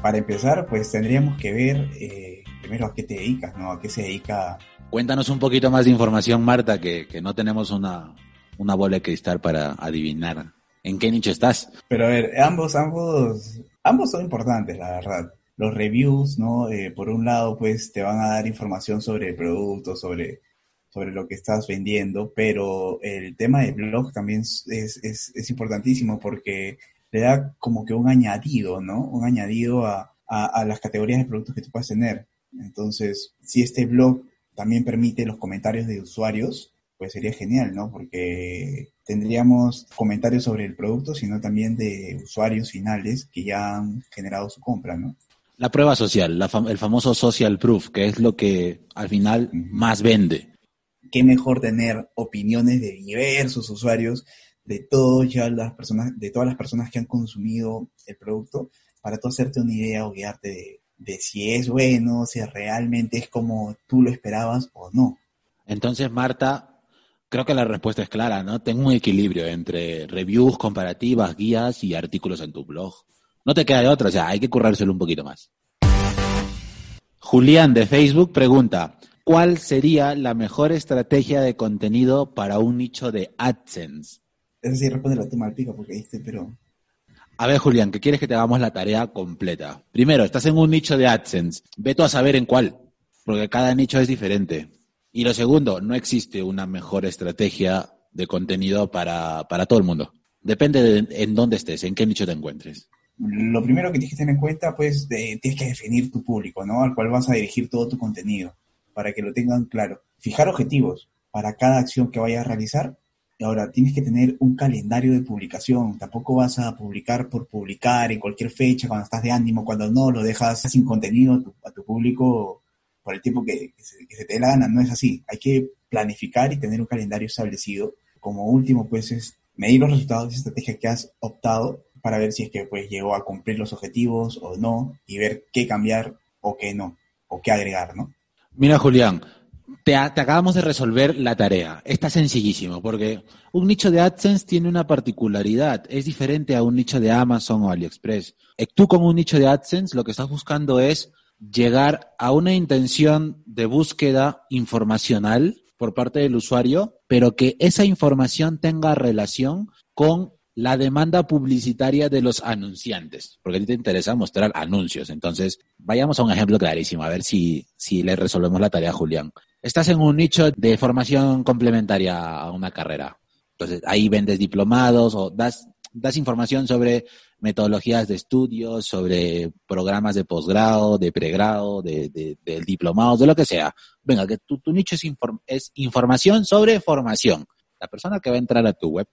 Para 0.00 0.18
empezar, 0.18 0.66
pues 0.66 0.88
tendríamos 0.92 1.36
que 1.36 1.52
ver 1.52 1.90
eh, 2.00 2.44
primero 2.62 2.86
a 2.86 2.94
qué 2.94 3.02
te 3.02 3.14
dedicas, 3.14 3.56
¿no? 3.56 3.72
A 3.72 3.80
qué 3.80 3.88
se 3.88 4.02
dedica. 4.02 4.56
Cuéntanos 4.88 5.28
un 5.30 5.40
poquito 5.40 5.68
más 5.68 5.84
de 5.84 5.90
información, 5.90 6.44
Marta, 6.44 6.80
que, 6.80 7.08
que 7.08 7.20
no 7.20 7.34
tenemos 7.34 7.72
una, 7.72 8.14
una 8.58 8.76
bola 8.76 8.98
de 8.98 9.02
cristal 9.02 9.40
para 9.40 9.72
adivinar 9.72 10.52
en 10.84 11.00
qué 11.00 11.10
nicho 11.10 11.32
estás. 11.32 11.72
Pero 11.88 12.06
a 12.06 12.10
ver, 12.10 12.40
ambos, 12.40 12.76
ambos 12.76 13.60
ambos 13.84 14.10
son 14.10 14.22
importantes, 14.22 14.78
la 14.78 14.90
verdad. 14.90 15.32
Los 15.56 15.72
reviews, 15.72 16.38
¿no? 16.38 16.68
Eh, 16.70 16.90
por 16.90 17.08
un 17.08 17.24
lado, 17.24 17.56
pues 17.56 17.92
te 17.92 18.02
van 18.02 18.18
a 18.20 18.30
dar 18.30 18.46
información 18.46 19.00
sobre 19.00 19.28
el 19.28 19.36
producto, 19.36 19.94
sobre, 19.94 20.40
sobre 20.88 21.12
lo 21.12 21.28
que 21.28 21.36
estás 21.36 21.68
vendiendo, 21.68 22.32
pero 22.34 23.00
el 23.02 23.36
tema 23.36 23.62
de 23.62 23.72
blog 23.72 24.12
también 24.12 24.40
es, 24.40 24.66
es, 24.66 25.32
es 25.34 25.50
importantísimo 25.50 26.18
porque 26.18 26.78
le 27.12 27.20
da 27.20 27.54
como 27.60 27.84
que 27.84 27.94
un 27.94 28.08
añadido, 28.08 28.80
¿no? 28.80 29.04
Un 29.04 29.24
añadido 29.24 29.86
a, 29.86 30.14
a, 30.26 30.64
las 30.64 30.80
categorías 30.80 31.20
de 31.20 31.26
productos 31.26 31.54
que 31.54 31.62
tú 31.62 31.70
puedes 31.70 31.88
tener. 31.88 32.26
Entonces, 32.58 33.34
si 33.40 33.62
este 33.62 33.86
blog 33.86 34.22
también 34.54 34.84
permite 34.84 35.26
los 35.26 35.38
comentarios 35.38 35.86
de 35.86 36.00
usuarios, 36.00 36.73
pues 36.96 37.12
sería 37.12 37.32
genial, 37.32 37.74
¿no? 37.74 37.90
Porque 37.90 38.92
tendríamos 39.04 39.86
comentarios 39.94 40.44
sobre 40.44 40.64
el 40.64 40.76
producto, 40.76 41.14
sino 41.14 41.40
también 41.40 41.76
de 41.76 42.20
usuarios 42.22 42.70
finales 42.70 43.28
que 43.32 43.44
ya 43.44 43.76
han 43.76 44.02
generado 44.10 44.48
su 44.48 44.60
compra, 44.60 44.96
¿no? 44.96 45.16
La 45.56 45.70
prueba 45.70 45.94
social, 45.94 46.40
el 46.68 46.78
famoso 46.78 47.14
social 47.14 47.58
proof, 47.58 47.90
que 47.90 48.06
es 48.06 48.18
lo 48.18 48.34
que 48.34 48.86
al 48.94 49.08
final 49.08 49.50
más 49.52 50.02
vende. 50.02 50.52
Qué 51.12 51.22
mejor 51.22 51.60
tener 51.60 52.10
opiniones 52.14 52.80
de 52.80 52.92
diversos 52.92 53.70
usuarios, 53.70 54.24
de 54.64 54.80
todas 54.80 55.32
ya 55.32 55.48
las 55.50 55.74
personas, 55.74 56.18
de 56.18 56.30
todas 56.30 56.48
las 56.48 56.56
personas 56.56 56.90
que 56.90 56.98
han 56.98 57.04
consumido 57.04 57.88
el 58.06 58.16
producto, 58.16 58.70
para 59.00 59.18
tú 59.18 59.28
hacerte 59.28 59.60
una 59.60 59.74
idea 59.74 60.06
o 60.06 60.12
guiarte 60.12 60.48
de, 60.48 60.80
de 60.96 61.18
si 61.18 61.52
es 61.52 61.68
bueno, 61.68 62.26
si 62.26 62.40
realmente 62.40 63.18
es 63.18 63.28
como 63.28 63.76
tú 63.86 64.02
lo 64.02 64.10
esperabas 64.10 64.70
o 64.72 64.90
no. 64.92 65.18
Entonces, 65.66 66.10
Marta, 66.10 66.73
Creo 67.34 67.44
que 67.44 67.54
la 67.54 67.64
respuesta 67.64 68.00
es 68.00 68.08
clara, 68.08 68.44
¿no? 68.44 68.62
Tengo 68.62 68.86
un 68.86 68.92
equilibrio 68.92 69.44
entre 69.48 70.06
reviews, 70.06 70.56
comparativas, 70.56 71.34
guías 71.34 71.82
y 71.82 71.92
artículos 71.92 72.40
en 72.40 72.52
tu 72.52 72.64
blog. 72.64 72.94
No 73.44 73.54
te 73.54 73.66
queda 73.66 73.80
de 73.80 73.88
otra, 73.88 74.06
o 74.06 74.12
sea, 74.12 74.28
hay 74.28 74.38
que 74.38 74.48
currárselo 74.48 74.92
un 74.92 74.98
poquito 75.00 75.24
más. 75.24 75.50
Julián 77.18 77.74
de 77.74 77.86
Facebook 77.86 78.32
pregunta, 78.32 79.00
¿cuál 79.24 79.58
sería 79.58 80.14
la 80.14 80.34
mejor 80.34 80.70
estrategia 80.70 81.40
de 81.40 81.56
contenido 81.56 82.34
para 82.34 82.60
un 82.60 82.78
nicho 82.78 83.10
de 83.10 83.34
AdSense? 83.36 84.20
Eso 84.62 84.76
sí, 84.76 84.88
responde 84.88 85.16
la 85.16 85.28
toma 85.28 85.46
al 85.46 85.54
pico 85.54 85.74
porque 85.74 85.96
este, 85.96 86.20
pero... 86.20 86.56
A 87.36 87.48
ver, 87.48 87.58
Julián, 87.58 87.90
¿qué 87.90 87.98
quieres 87.98 88.20
que 88.20 88.28
te 88.28 88.34
hagamos 88.34 88.60
la 88.60 88.72
tarea 88.72 89.08
completa? 89.08 89.82
Primero, 89.90 90.22
estás 90.22 90.46
en 90.46 90.56
un 90.56 90.70
nicho 90.70 90.96
de 90.96 91.08
AdSense. 91.08 91.64
Ve 91.78 91.96
tú 91.96 92.04
a 92.04 92.08
saber 92.08 92.36
en 92.36 92.46
cuál, 92.46 92.78
porque 93.24 93.48
cada 93.48 93.74
nicho 93.74 93.98
es 93.98 94.06
diferente. 94.06 94.70
Y 95.16 95.22
lo 95.22 95.32
segundo, 95.32 95.80
no 95.80 95.94
existe 95.94 96.42
una 96.42 96.66
mejor 96.66 97.06
estrategia 97.06 97.88
de 98.10 98.26
contenido 98.26 98.90
para, 98.90 99.46
todo 99.68 99.78
el 99.78 99.84
mundo. 99.84 100.12
Depende 100.40 100.82
de 100.82 101.22
en 101.22 101.36
dónde 101.36 101.54
estés, 101.54 101.84
en 101.84 101.94
qué 101.94 102.04
nicho 102.04 102.26
te 102.26 102.32
encuentres. 102.32 102.88
Lo 103.18 103.62
primero 103.62 103.92
que 103.92 104.00
tienes 104.00 104.10
que 104.10 104.16
tener 104.16 104.34
en 104.34 104.40
cuenta, 104.40 104.74
pues, 104.74 105.06
tienes 105.06 105.56
que 105.56 105.66
definir 105.66 106.10
tu 106.10 106.24
público, 106.24 106.66
¿no? 106.66 106.82
Al 106.82 106.96
cual 106.96 107.10
vas 107.10 107.30
a 107.30 107.34
dirigir 107.34 107.70
todo 107.70 107.86
tu 107.86 107.96
contenido, 107.96 108.56
para 108.92 109.12
que 109.12 109.22
lo 109.22 109.32
tengan 109.32 109.66
claro. 109.66 110.02
Fijar 110.18 110.48
objetivos 110.48 111.08
para 111.30 111.54
cada 111.54 111.78
acción 111.78 112.10
que 112.10 112.18
vayas 112.18 112.44
a 112.44 112.48
realizar. 112.48 112.98
Ahora, 113.40 113.70
tienes 113.70 113.94
que 113.94 114.02
tener 114.02 114.34
un 114.40 114.56
calendario 114.56 115.12
de 115.12 115.20
publicación. 115.20 115.96
Tampoco 115.96 116.34
vas 116.34 116.58
a 116.58 116.76
publicar 116.76 117.28
por 117.28 117.46
publicar 117.46 118.10
en 118.10 118.18
cualquier 118.18 118.50
fecha, 118.50 118.88
cuando 118.88 119.04
estás 119.04 119.22
de 119.22 119.30
ánimo, 119.30 119.64
cuando 119.64 119.88
no, 119.88 120.10
lo 120.10 120.24
dejas 120.24 120.62
sin 120.62 120.84
contenido 120.84 121.40
a 121.64 121.70
tu 121.70 121.84
público 121.84 122.63
por 123.04 123.14
el 123.14 123.22
tiempo 123.22 123.44
que, 123.44 123.74
se, 123.78 124.24
te 124.26 124.34
dé 124.34 124.40
la 124.40 124.48
gana, 124.48 124.66
no 124.66 124.80
es 124.80 124.90
así. 124.90 125.22
Hay 125.28 125.38
que 125.38 125.68
planificar 125.88 126.52
y 126.52 126.58
tener 126.58 126.80
un 126.80 126.86
calendario 126.86 127.26
establecido. 127.26 127.94
Como 128.18 128.46
último, 128.46 128.88
pues, 128.88 129.12
es 129.12 129.38
medir 129.54 129.80
los 129.80 129.90
resultados 129.90 130.24
de 130.24 130.30
esa 130.30 130.38
estrategia 130.38 130.78
que 130.78 130.88
has 130.88 131.12
optado 131.20 131.84
para 132.02 132.18
ver 132.18 132.32
si 132.32 132.42
es 132.42 132.50
que 132.50 132.66
pues 132.66 132.90
llegó 132.90 133.14
a 133.14 133.24
cumplir 133.24 133.58
los 133.58 133.72
objetivos 133.72 134.38
o 134.42 134.56
no 134.56 134.98
y 135.06 135.18
ver 135.18 135.46
qué 135.52 135.66
cambiar 135.66 136.16
o 136.40 136.56
qué 136.56 136.74
no, 136.74 136.98
o 137.28 137.40
qué 137.40 137.50
agregar, 137.50 137.96
¿no? 137.96 138.12
Mira, 138.56 138.78
Julián, 138.78 139.24
te, 139.84 139.92
te, 139.92 139.96
acabamos 139.96 140.54
de 140.54 140.60
resolver 140.60 141.16
la 141.16 141.34
tarea. 141.34 141.82
Está 141.84 142.10
sencillísimo, 142.10 142.82
porque 142.82 143.22
un 143.52 143.66
nicho 143.66 143.90
de 143.90 144.00
AdSense 144.00 144.44
tiene 144.44 144.68
una 144.68 144.86
particularidad. 144.86 145.84
Es 145.88 146.04
diferente 146.04 146.54
a 146.54 146.62
un 146.62 146.74
nicho 146.74 147.00
de 147.00 147.10
Amazon 147.10 147.62
o 147.62 147.70
AliExpress. 147.70 148.34
Eh, 148.58 148.66
tú 148.66 148.86
con 148.86 149.02
un 149.02 149.16
nicho 149.16 149.38
de 149.38 149.46
AdSense 149.46 149.96
lo 149.96 150.04
que 150.04 150.10
estás 150.10 150.28
buscando 150.28 150.80
es 150.80 151.10
llegar 151.38 152.14
a 152.18 152.32
una 152.32 152.54
intención 152.54 153.42
de 153.46 153.66
búsqueda 153.66 154.42
informacional 154.50 155.56
por 155.76 155.94
parte 155.94 156.20
del 156.20 156.36
usuario, 156.36 156.98
pero 157.06 157.36
que 157.36 157.56
esa 157.58 157.84
información 157.84 158.58
tenga 158.58 158.94
relación 158.94 159.68
con 159.92 160.32
la 160.54 160.76
demanda 160.76 161.26
publicitaria 161.26 162.08
de 162.08 162.22
los 162.22 162.40
anunciantes, 162.42 163.40
porque 163.42 163.58
a 163.58 163.60
ti 163.60 163.66
te 163.66 163.72
interesa 163.74 164.14
mostrar 164.14 164.52
anuncios. 164.54 165.10
Entonces, 165.10 165.58
vayamos 165.78 166.18
a 166.18 166.22
un 166.22 166.30
ejemplo 166.30 166.58
clarísimo, 166.58 167.02
a 167.02 167.08
ver 167.08 167.24
si, 167.24 167.66
si 167.76 168.02
le 168.02 168.14
resolvemos 168.14 168.60
la 168.60 168.70
tarea 168.70 168.90
a 168.90 168.94
Julián. 168.94 169.32
Estás 169.60 169.88
en 169.88 170.00
un 170.00 170.16
nicho 170.16 170.50
de 170.52 170.78
formación 170.78 171.42
complementaria 171.42 172.18
a 172.18 172.52
una 172.52 172.70
carrera. 172.70 173.18
Entonces, 173.52 173.82
ahí 173.86 174.08
vendes 174.08 174.38
diplomados 174.38 175.14
o 175.14 175.30
das, 175.30 175.68
das 175.94 176.16
información 176.16 176.66
sobre 176.66 177.06
metodologías 177.38 178.08
de 178.08 178.16
estudios, 178.16 178.84
sobre 178.84 179.52
programas 179.66 180.16
de 180.16 180.24
posgrado, 180.24 180.98
de 180.98 181.12
pregrado, 181.12 181.82
de, 181.82 182.10
de, 182.10 182.60
diplomado, 182.66 183.16
de 183.16 183.26
lo 183.26 183.36
que 183.36 183.46
sea. 183.46 183.74
Venga, 184.02 184.26
que 184.26 184.38
tu, 184.38 184.60
nicho 184.66 184.96
es, 184.96 185.04
es 185.46 185.70
información 185.74 186.44
sobre 186.44 186.80
formación. 186.80 187.46
La 187.80 187.86
persona 187.86 188.18
que 188.18 188.30
va 188.30 188.36
a 188.36 188.40
entrar 188.40 188.66
a 188.66 188.72
tu 188.72 188.88
web 188.88 189.06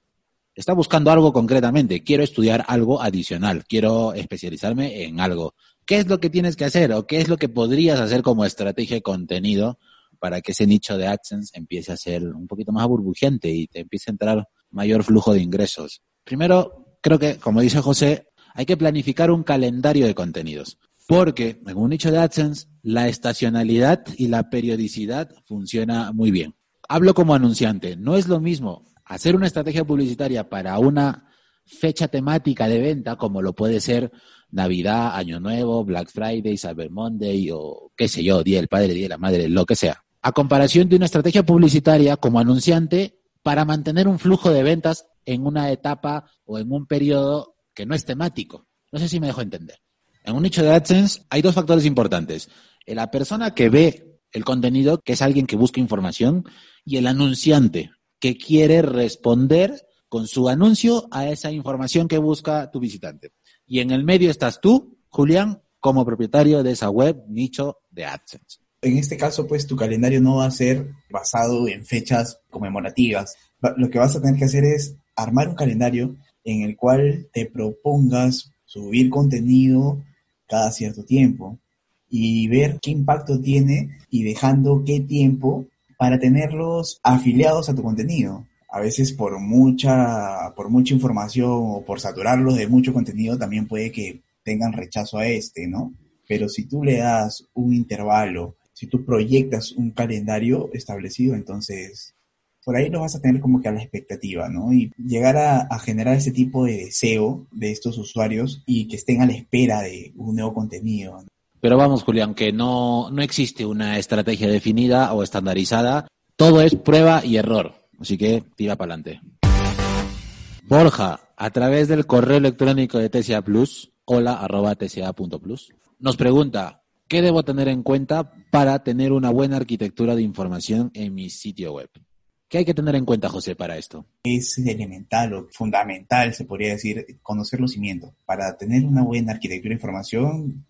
está 0.55 0.73
buscando 0.73 1.11
algo 1.11 1.31
concretamente. 1.31 2.03
Quiero 2.03 2.23
estudiar 2.23 2.65
algo 2.67 3.01
adicional, 3.01 3.63
quiero 3.65 4.13
especializarme 4.13 5.03
en 5.05 5.19
algo. 5.19 5.53
¿Qué 5.85 5.97
es 5.97 6.07
lo 6.07 6.19
que 6.19 6.31
tienes 6.31 6.55
que 6.55 6.65
hacer 6.65 6.91
o 6.93 7.05
qué 7.05 7.21
es 7.21 7.29
lo 7.29 7.37
que 7.37 7.49
podrías 7.49 7.99
hacer 7.99 8.23
como 8.23 8.43
estrategia 8.43 8.95
de 8.95 9.01
contenido 9.03 9.77
para 10.19 10.41
que 10.41 10.51
ese 10.51 10.65
nicho 10.65 10.97
de 10.97 11.07
AdSense 11.07 11.57
empiece 11.57 11.91
a 11.91 11.97
ser 11.97 12.23
un 12.23 12.47
poquito 12.47 12.71
más 12.71 12.87
burbujeante 12.87 13.49
y 13.49 13.67
te 13.67 13.81
empiece 13.81 14.09
a 14.09 14.13
entrar 14.13 14.47
mayor 14.71 15.03
flujo 15.03 15.33
de 15.33 15.41
ingresos? 15.41 16.01
Primero, 16.23 16.97
creo 17.01 17.19
que, 17.19 17.37
como 17.37 17.61
dice 17.61 17.81
José, 17.81 18.27
hay 18.53 18.65
que 18.65 18.77
planificar 18.77 19.31
un 19.31 19.43
calendario 19.43 20.05
de 20.05 20.15
contenidos. 20.15 20.77
Porque 21.07 21.61
en 21.65 21.77
un 21.77 21.89
nicho 21.89 22.11
de 22.11 22.19
AdSense, 22.19 22.67
la 22.83 23.07
estacionalidad 23.07 24.03
y 24.17 24.27
la 24.27 24.49
periodicidad 24.49 25.29
funciona 25.45 26.11
muy 26.13 26.31
bien. 26.31 26.55
Hablo 26.87 27.13
como 27.13 27.33
anunciante. 27.33 27.95
No 27.97 28.15
es 28.15 28.27
lo 28.27 28.39
mismo 28.39 28.85
hacer 29.05 29.35
una 29.35 29.47
estrategia 29.47 29.83
publicitaria 29.83 30.47
para 30.47 30.77
una 30.79 31.27
fecha 31.65 32.07
temática 32.07 32.67
de 32.67 32.79
venta, 32.79 33.15
como 33.15 33.41
lo 33.41 33.53
puede 33.53 33.79
ser 33.79 34.11
Navidad, 34.51 35.15
Año 35.15 35.39
Nuevo, 35.39 35.83
Black 35.83 36.09
Friday, 36.09 36.57
Cyber 36.57 36.89
Monday 36.89 37.49
o 37.51 37.91
qué 37.95 38.07
sé 38.07 38.23
yo, 38.23 38.43
Día 38.43 38.57
del 38.57 38.67
Padre, 38.67 38.93
Día 38.93 39.03
de 39.03 39.09
la 39.09 39.17
Madre, 39.17 39.49
lo 39.49 39.65
que 39.65 39.75
sea. 39.75 40.03
A 40.21 40.31
comparación 40.31 40.87
de 40.87 40.97
una 40.97 41.05
estrategia 41.05 41.43
publicitaria 41.43 42.17
como 42.17 42.39
anunciante 42.39 43.20
para 43.43 43.65
mantener 43.65 44.07
un 44.07 44.19
flujo 44.19 44.51
de 44.51 44.63
ventas 44.63 45.05
en 45.25 45.45
una 45.45 45.71
etapa 45.71 46.25
o 46.45 46.59
en 46.59 46.71
un 46.71 46.85
periodo 46.85 47.55
que 47.73 47.85
no 47.85 47.95
es 47.95 48.05
temático. 48.05 48.67
No 48.91 48.99
sé 48.99 49.07
si 49.07 49.19
me 49.19 49.27
dejo 49.27 49.41
entender. 49.41 49.79
En 50.23 50.35
un 50.35 50.43
nicho 50.43 50.63
de 50.63 50.71
AdSense 50.71 51.21
hay 51.29 51.41
dos 51.41 51.55
factores 51.55 51.85
importantes. 51.85 52.49
La 52.85 53.09
persona 53.09 53.53
que 53.53 53.69
ve 53.69 54.19
el 54.31 54.45
contenido, 54.45 54.99
que 54.99 55.13
es 55.13 55.21
alguien 55.21 55.47
que 55.47 55.55
busca 55.55 55.79
información, 55.79 56.45
y 56.85 56.97
el 56.97 57.07
anunciante, 57.07 57.91
que 58.19 58.37
quiere 58.37 58.81
responder 58.81 59.85
con 60.07 60.27
su 60.27 60.49
anuncio 60.49 61.07
a 61.11 61.27
esa 61.27 61.51
información 61.51 62.07
que 62.07 62.17
busca 62.17 62.69
tu 62.69 62.79
visitante. 62.79 63.33
Y 63.65 63.79
en 63.79 63.91
el 63.91 64.03
medio 64.03 64.29
estás 64.29 64.59
tú, 64.61 64.99
Julián, 65.09 65.61
como 65.79 66.05
propietario 66.05 66.63
de 66.63 66.71
esa 66.71 66.89
web 66.89 67.23
nicho 67.27 67.79
de 67.89 68.05
AdSense. 68.05 68.60
En 68.83 68.97
este 68.97 69.15
caso, 69.15 69.45
pues 69.45 69.67
tu 69.67 69.75
calendario 69.75 70.21
no 70.21 70.37
va 70.37 70.45
a 70.45 70.51
ser 70.51 70.91
basado 71.09 71.67
en 71.67 71.85
fechas 71.85 72.39
conmemorativas. 72.49 73.35
Lo 73.77 73.91
que 73.91 73.99
vas 73.99 74.15
a 74.15 74.21
tener 74.21 74.39
que 74.39 74.45
hacer 74.45 74.63
es 74.63 74.95
armar 75.15 75.49
un 75.49 75.55
calendario 75.55 76.15
en 76.43 76.63
el 76.63 76.75
cual 76.75 77.27
te 77.31 77.45
propongas 77.45 78.51
subir 78.65 79.11
contenido 79.11 80.01
cada 80.47 80.71
cierto 80.71 81.03
tiempo 81.03 81.59
y 82.09 82.47
ver 82.47 82.79
qué 82.81 82.89
impacto 82.89 83.39
tiene 83.39 83.99
y 84.09 84.23
dejando 84.23 84.83
qué 84.83 84.99
tiempo 84.99 85.65
para 85.97 86.17
tenerlos 86.17 86.99
afiliados 87.03 87.69
a 87.69 87.75
tu 87.75 87.83
contenido. 87.83 88.47
A 88.71 88.79
veces 88.79 89.13
por 89.13 89.39
mucha, 89.39 90.53
por 90.55 90.69
mucha 90.69 90.95
información 90.95 91.51
o 91.51 91.83
por 91.85 91.99
saturarlos 91.99 92.55
de 92.55 92.67
mucho 92.67 92.93
contenido 92.93 93.37
también 93.37 93.67
puede 93.67 93.91
que 93.91 94.21
tengan 94.43 94.73
rechazo 94.73 95.19
a 95.19 95.27
este, 95.27 95.67
¿no? 95.67 95.93
Pero 96.27 96.49
si 96.49 96.65
tú 96.65 96.83
le 96.83 96.97
das 96.97 97.45
un 97.53 97.73
intervalo, 97.73 98.55
si 98.81 98.87
tú 98.87 99.05
proyectas 99.05 99.73
un 99.73 99.91
calendario 99.91 100.71
establecido, 100.73 101.35
entonces 101.35 102.15
por 102.65 102.75
ahí 102.75 102.89
lo 102.89 103.01
vas 103.01 103.15
a 103.15 103.21
tener 103.21 103.39
como 103.39 103.61
que 103.61 103.67
a 103.67 103.71
la 103.71 103.79
expectativa, 103.79 104.49
¿no? 104.49 104.73
Y 104.73 104.91
llegar 104.97 105.37
a, 105.37 105.77
generar 105.77 106.17
ese 106.17 106.31
tipo 106.31 106.65
de 106.65 106.77
deseo 106.85 107.45
de 107.51 107.69
estos 107.69 107.99
usuarios 107.99 108.63
y 108.65 108.87
que 108.87 108.95
estén 108.95 109.21
a 109.21 109.27
la 109.27 109.33
espera 109.33 109.81
de 109.81 110.13
un 110.15 110.35
nuevo 110.35 110.55
contenido. 110.55 111.23
Pero 111.59 111.77
vamos, 111.77 112.01
Julián, 112.01 112.33
que 112.33 112.51
no, 112.51 113.11
no 113.11 113.21
existe 113.21 113.67
una 113.67 113.99
estrategia 113.99 114.47
definida 114.47 115.13
o 115.13 115.21
estandarizada. 115.21 116.07
Todo 116.35 116.59
es 116.61 116.73
prueba 116.73 117.23
y 117.23 117.37
error. 117.37 117.75
Así 117.99 118.17
que 118.17 118.43
tira 118.55 118.77
para 118.77 118.95
adelante. 118.95 119.21
Borja, 120.67 121.19
a 121.37 121.49
través 121.51 121.87
del 121.87 122.07
correo 122.07 122.37
electrónico 122.37 122.97
de 122.97 123.09
TCA 123.11 123.43
Plus, 123.43 123.91
hola 124.05 124.41
arroba 124.41 124.73
tca.plus, 124.73 125.71
nos 125.99 126.17
pregunta, 126.17 126.80
¿qué 127.11 127.21
debo 127.21 127.43
tener 127.43 127.67
en 127.67 127.83
cuenta 127.83 128.31
para 128.51 128.85
tener 128.85 129.11
una 129.11 129.31
buena 129.31 129.57
arquitectura 129.57 130.15
de 130.15 130.21
información 130.21 130.91
en 130.93 131.13
mi 131.13 131.29
sitio 131.29 131.73
web? 131.73 131.89
¿Qué 132.47 132.59
hay 132.59 132.63
que 132.63 132.73
tener 132.73 132.95
en 132.95 133.03
cuenta, 133.03 133.27
José, 133.27 133.53
para 133.53 133.77
esto? 133.77 134.05
Es 134.23 134.57
elemental 134.59 135.33
o 135.33 135.47
fundamental, 135.51 136.33
se 136.33 136.45
podría 136.45 136.69
decir, 136.69 137.05
conocer 137.21 137.59
los 137.59 137.73
cimientos. 137.73 138.11
Para 138.25 138.57
tener 138.57 138.85
una 138.85 139.03
buena 139.03 139.33
arquitectura 139.33 139.71
de 139.71 139.75
información, 139.75 140.65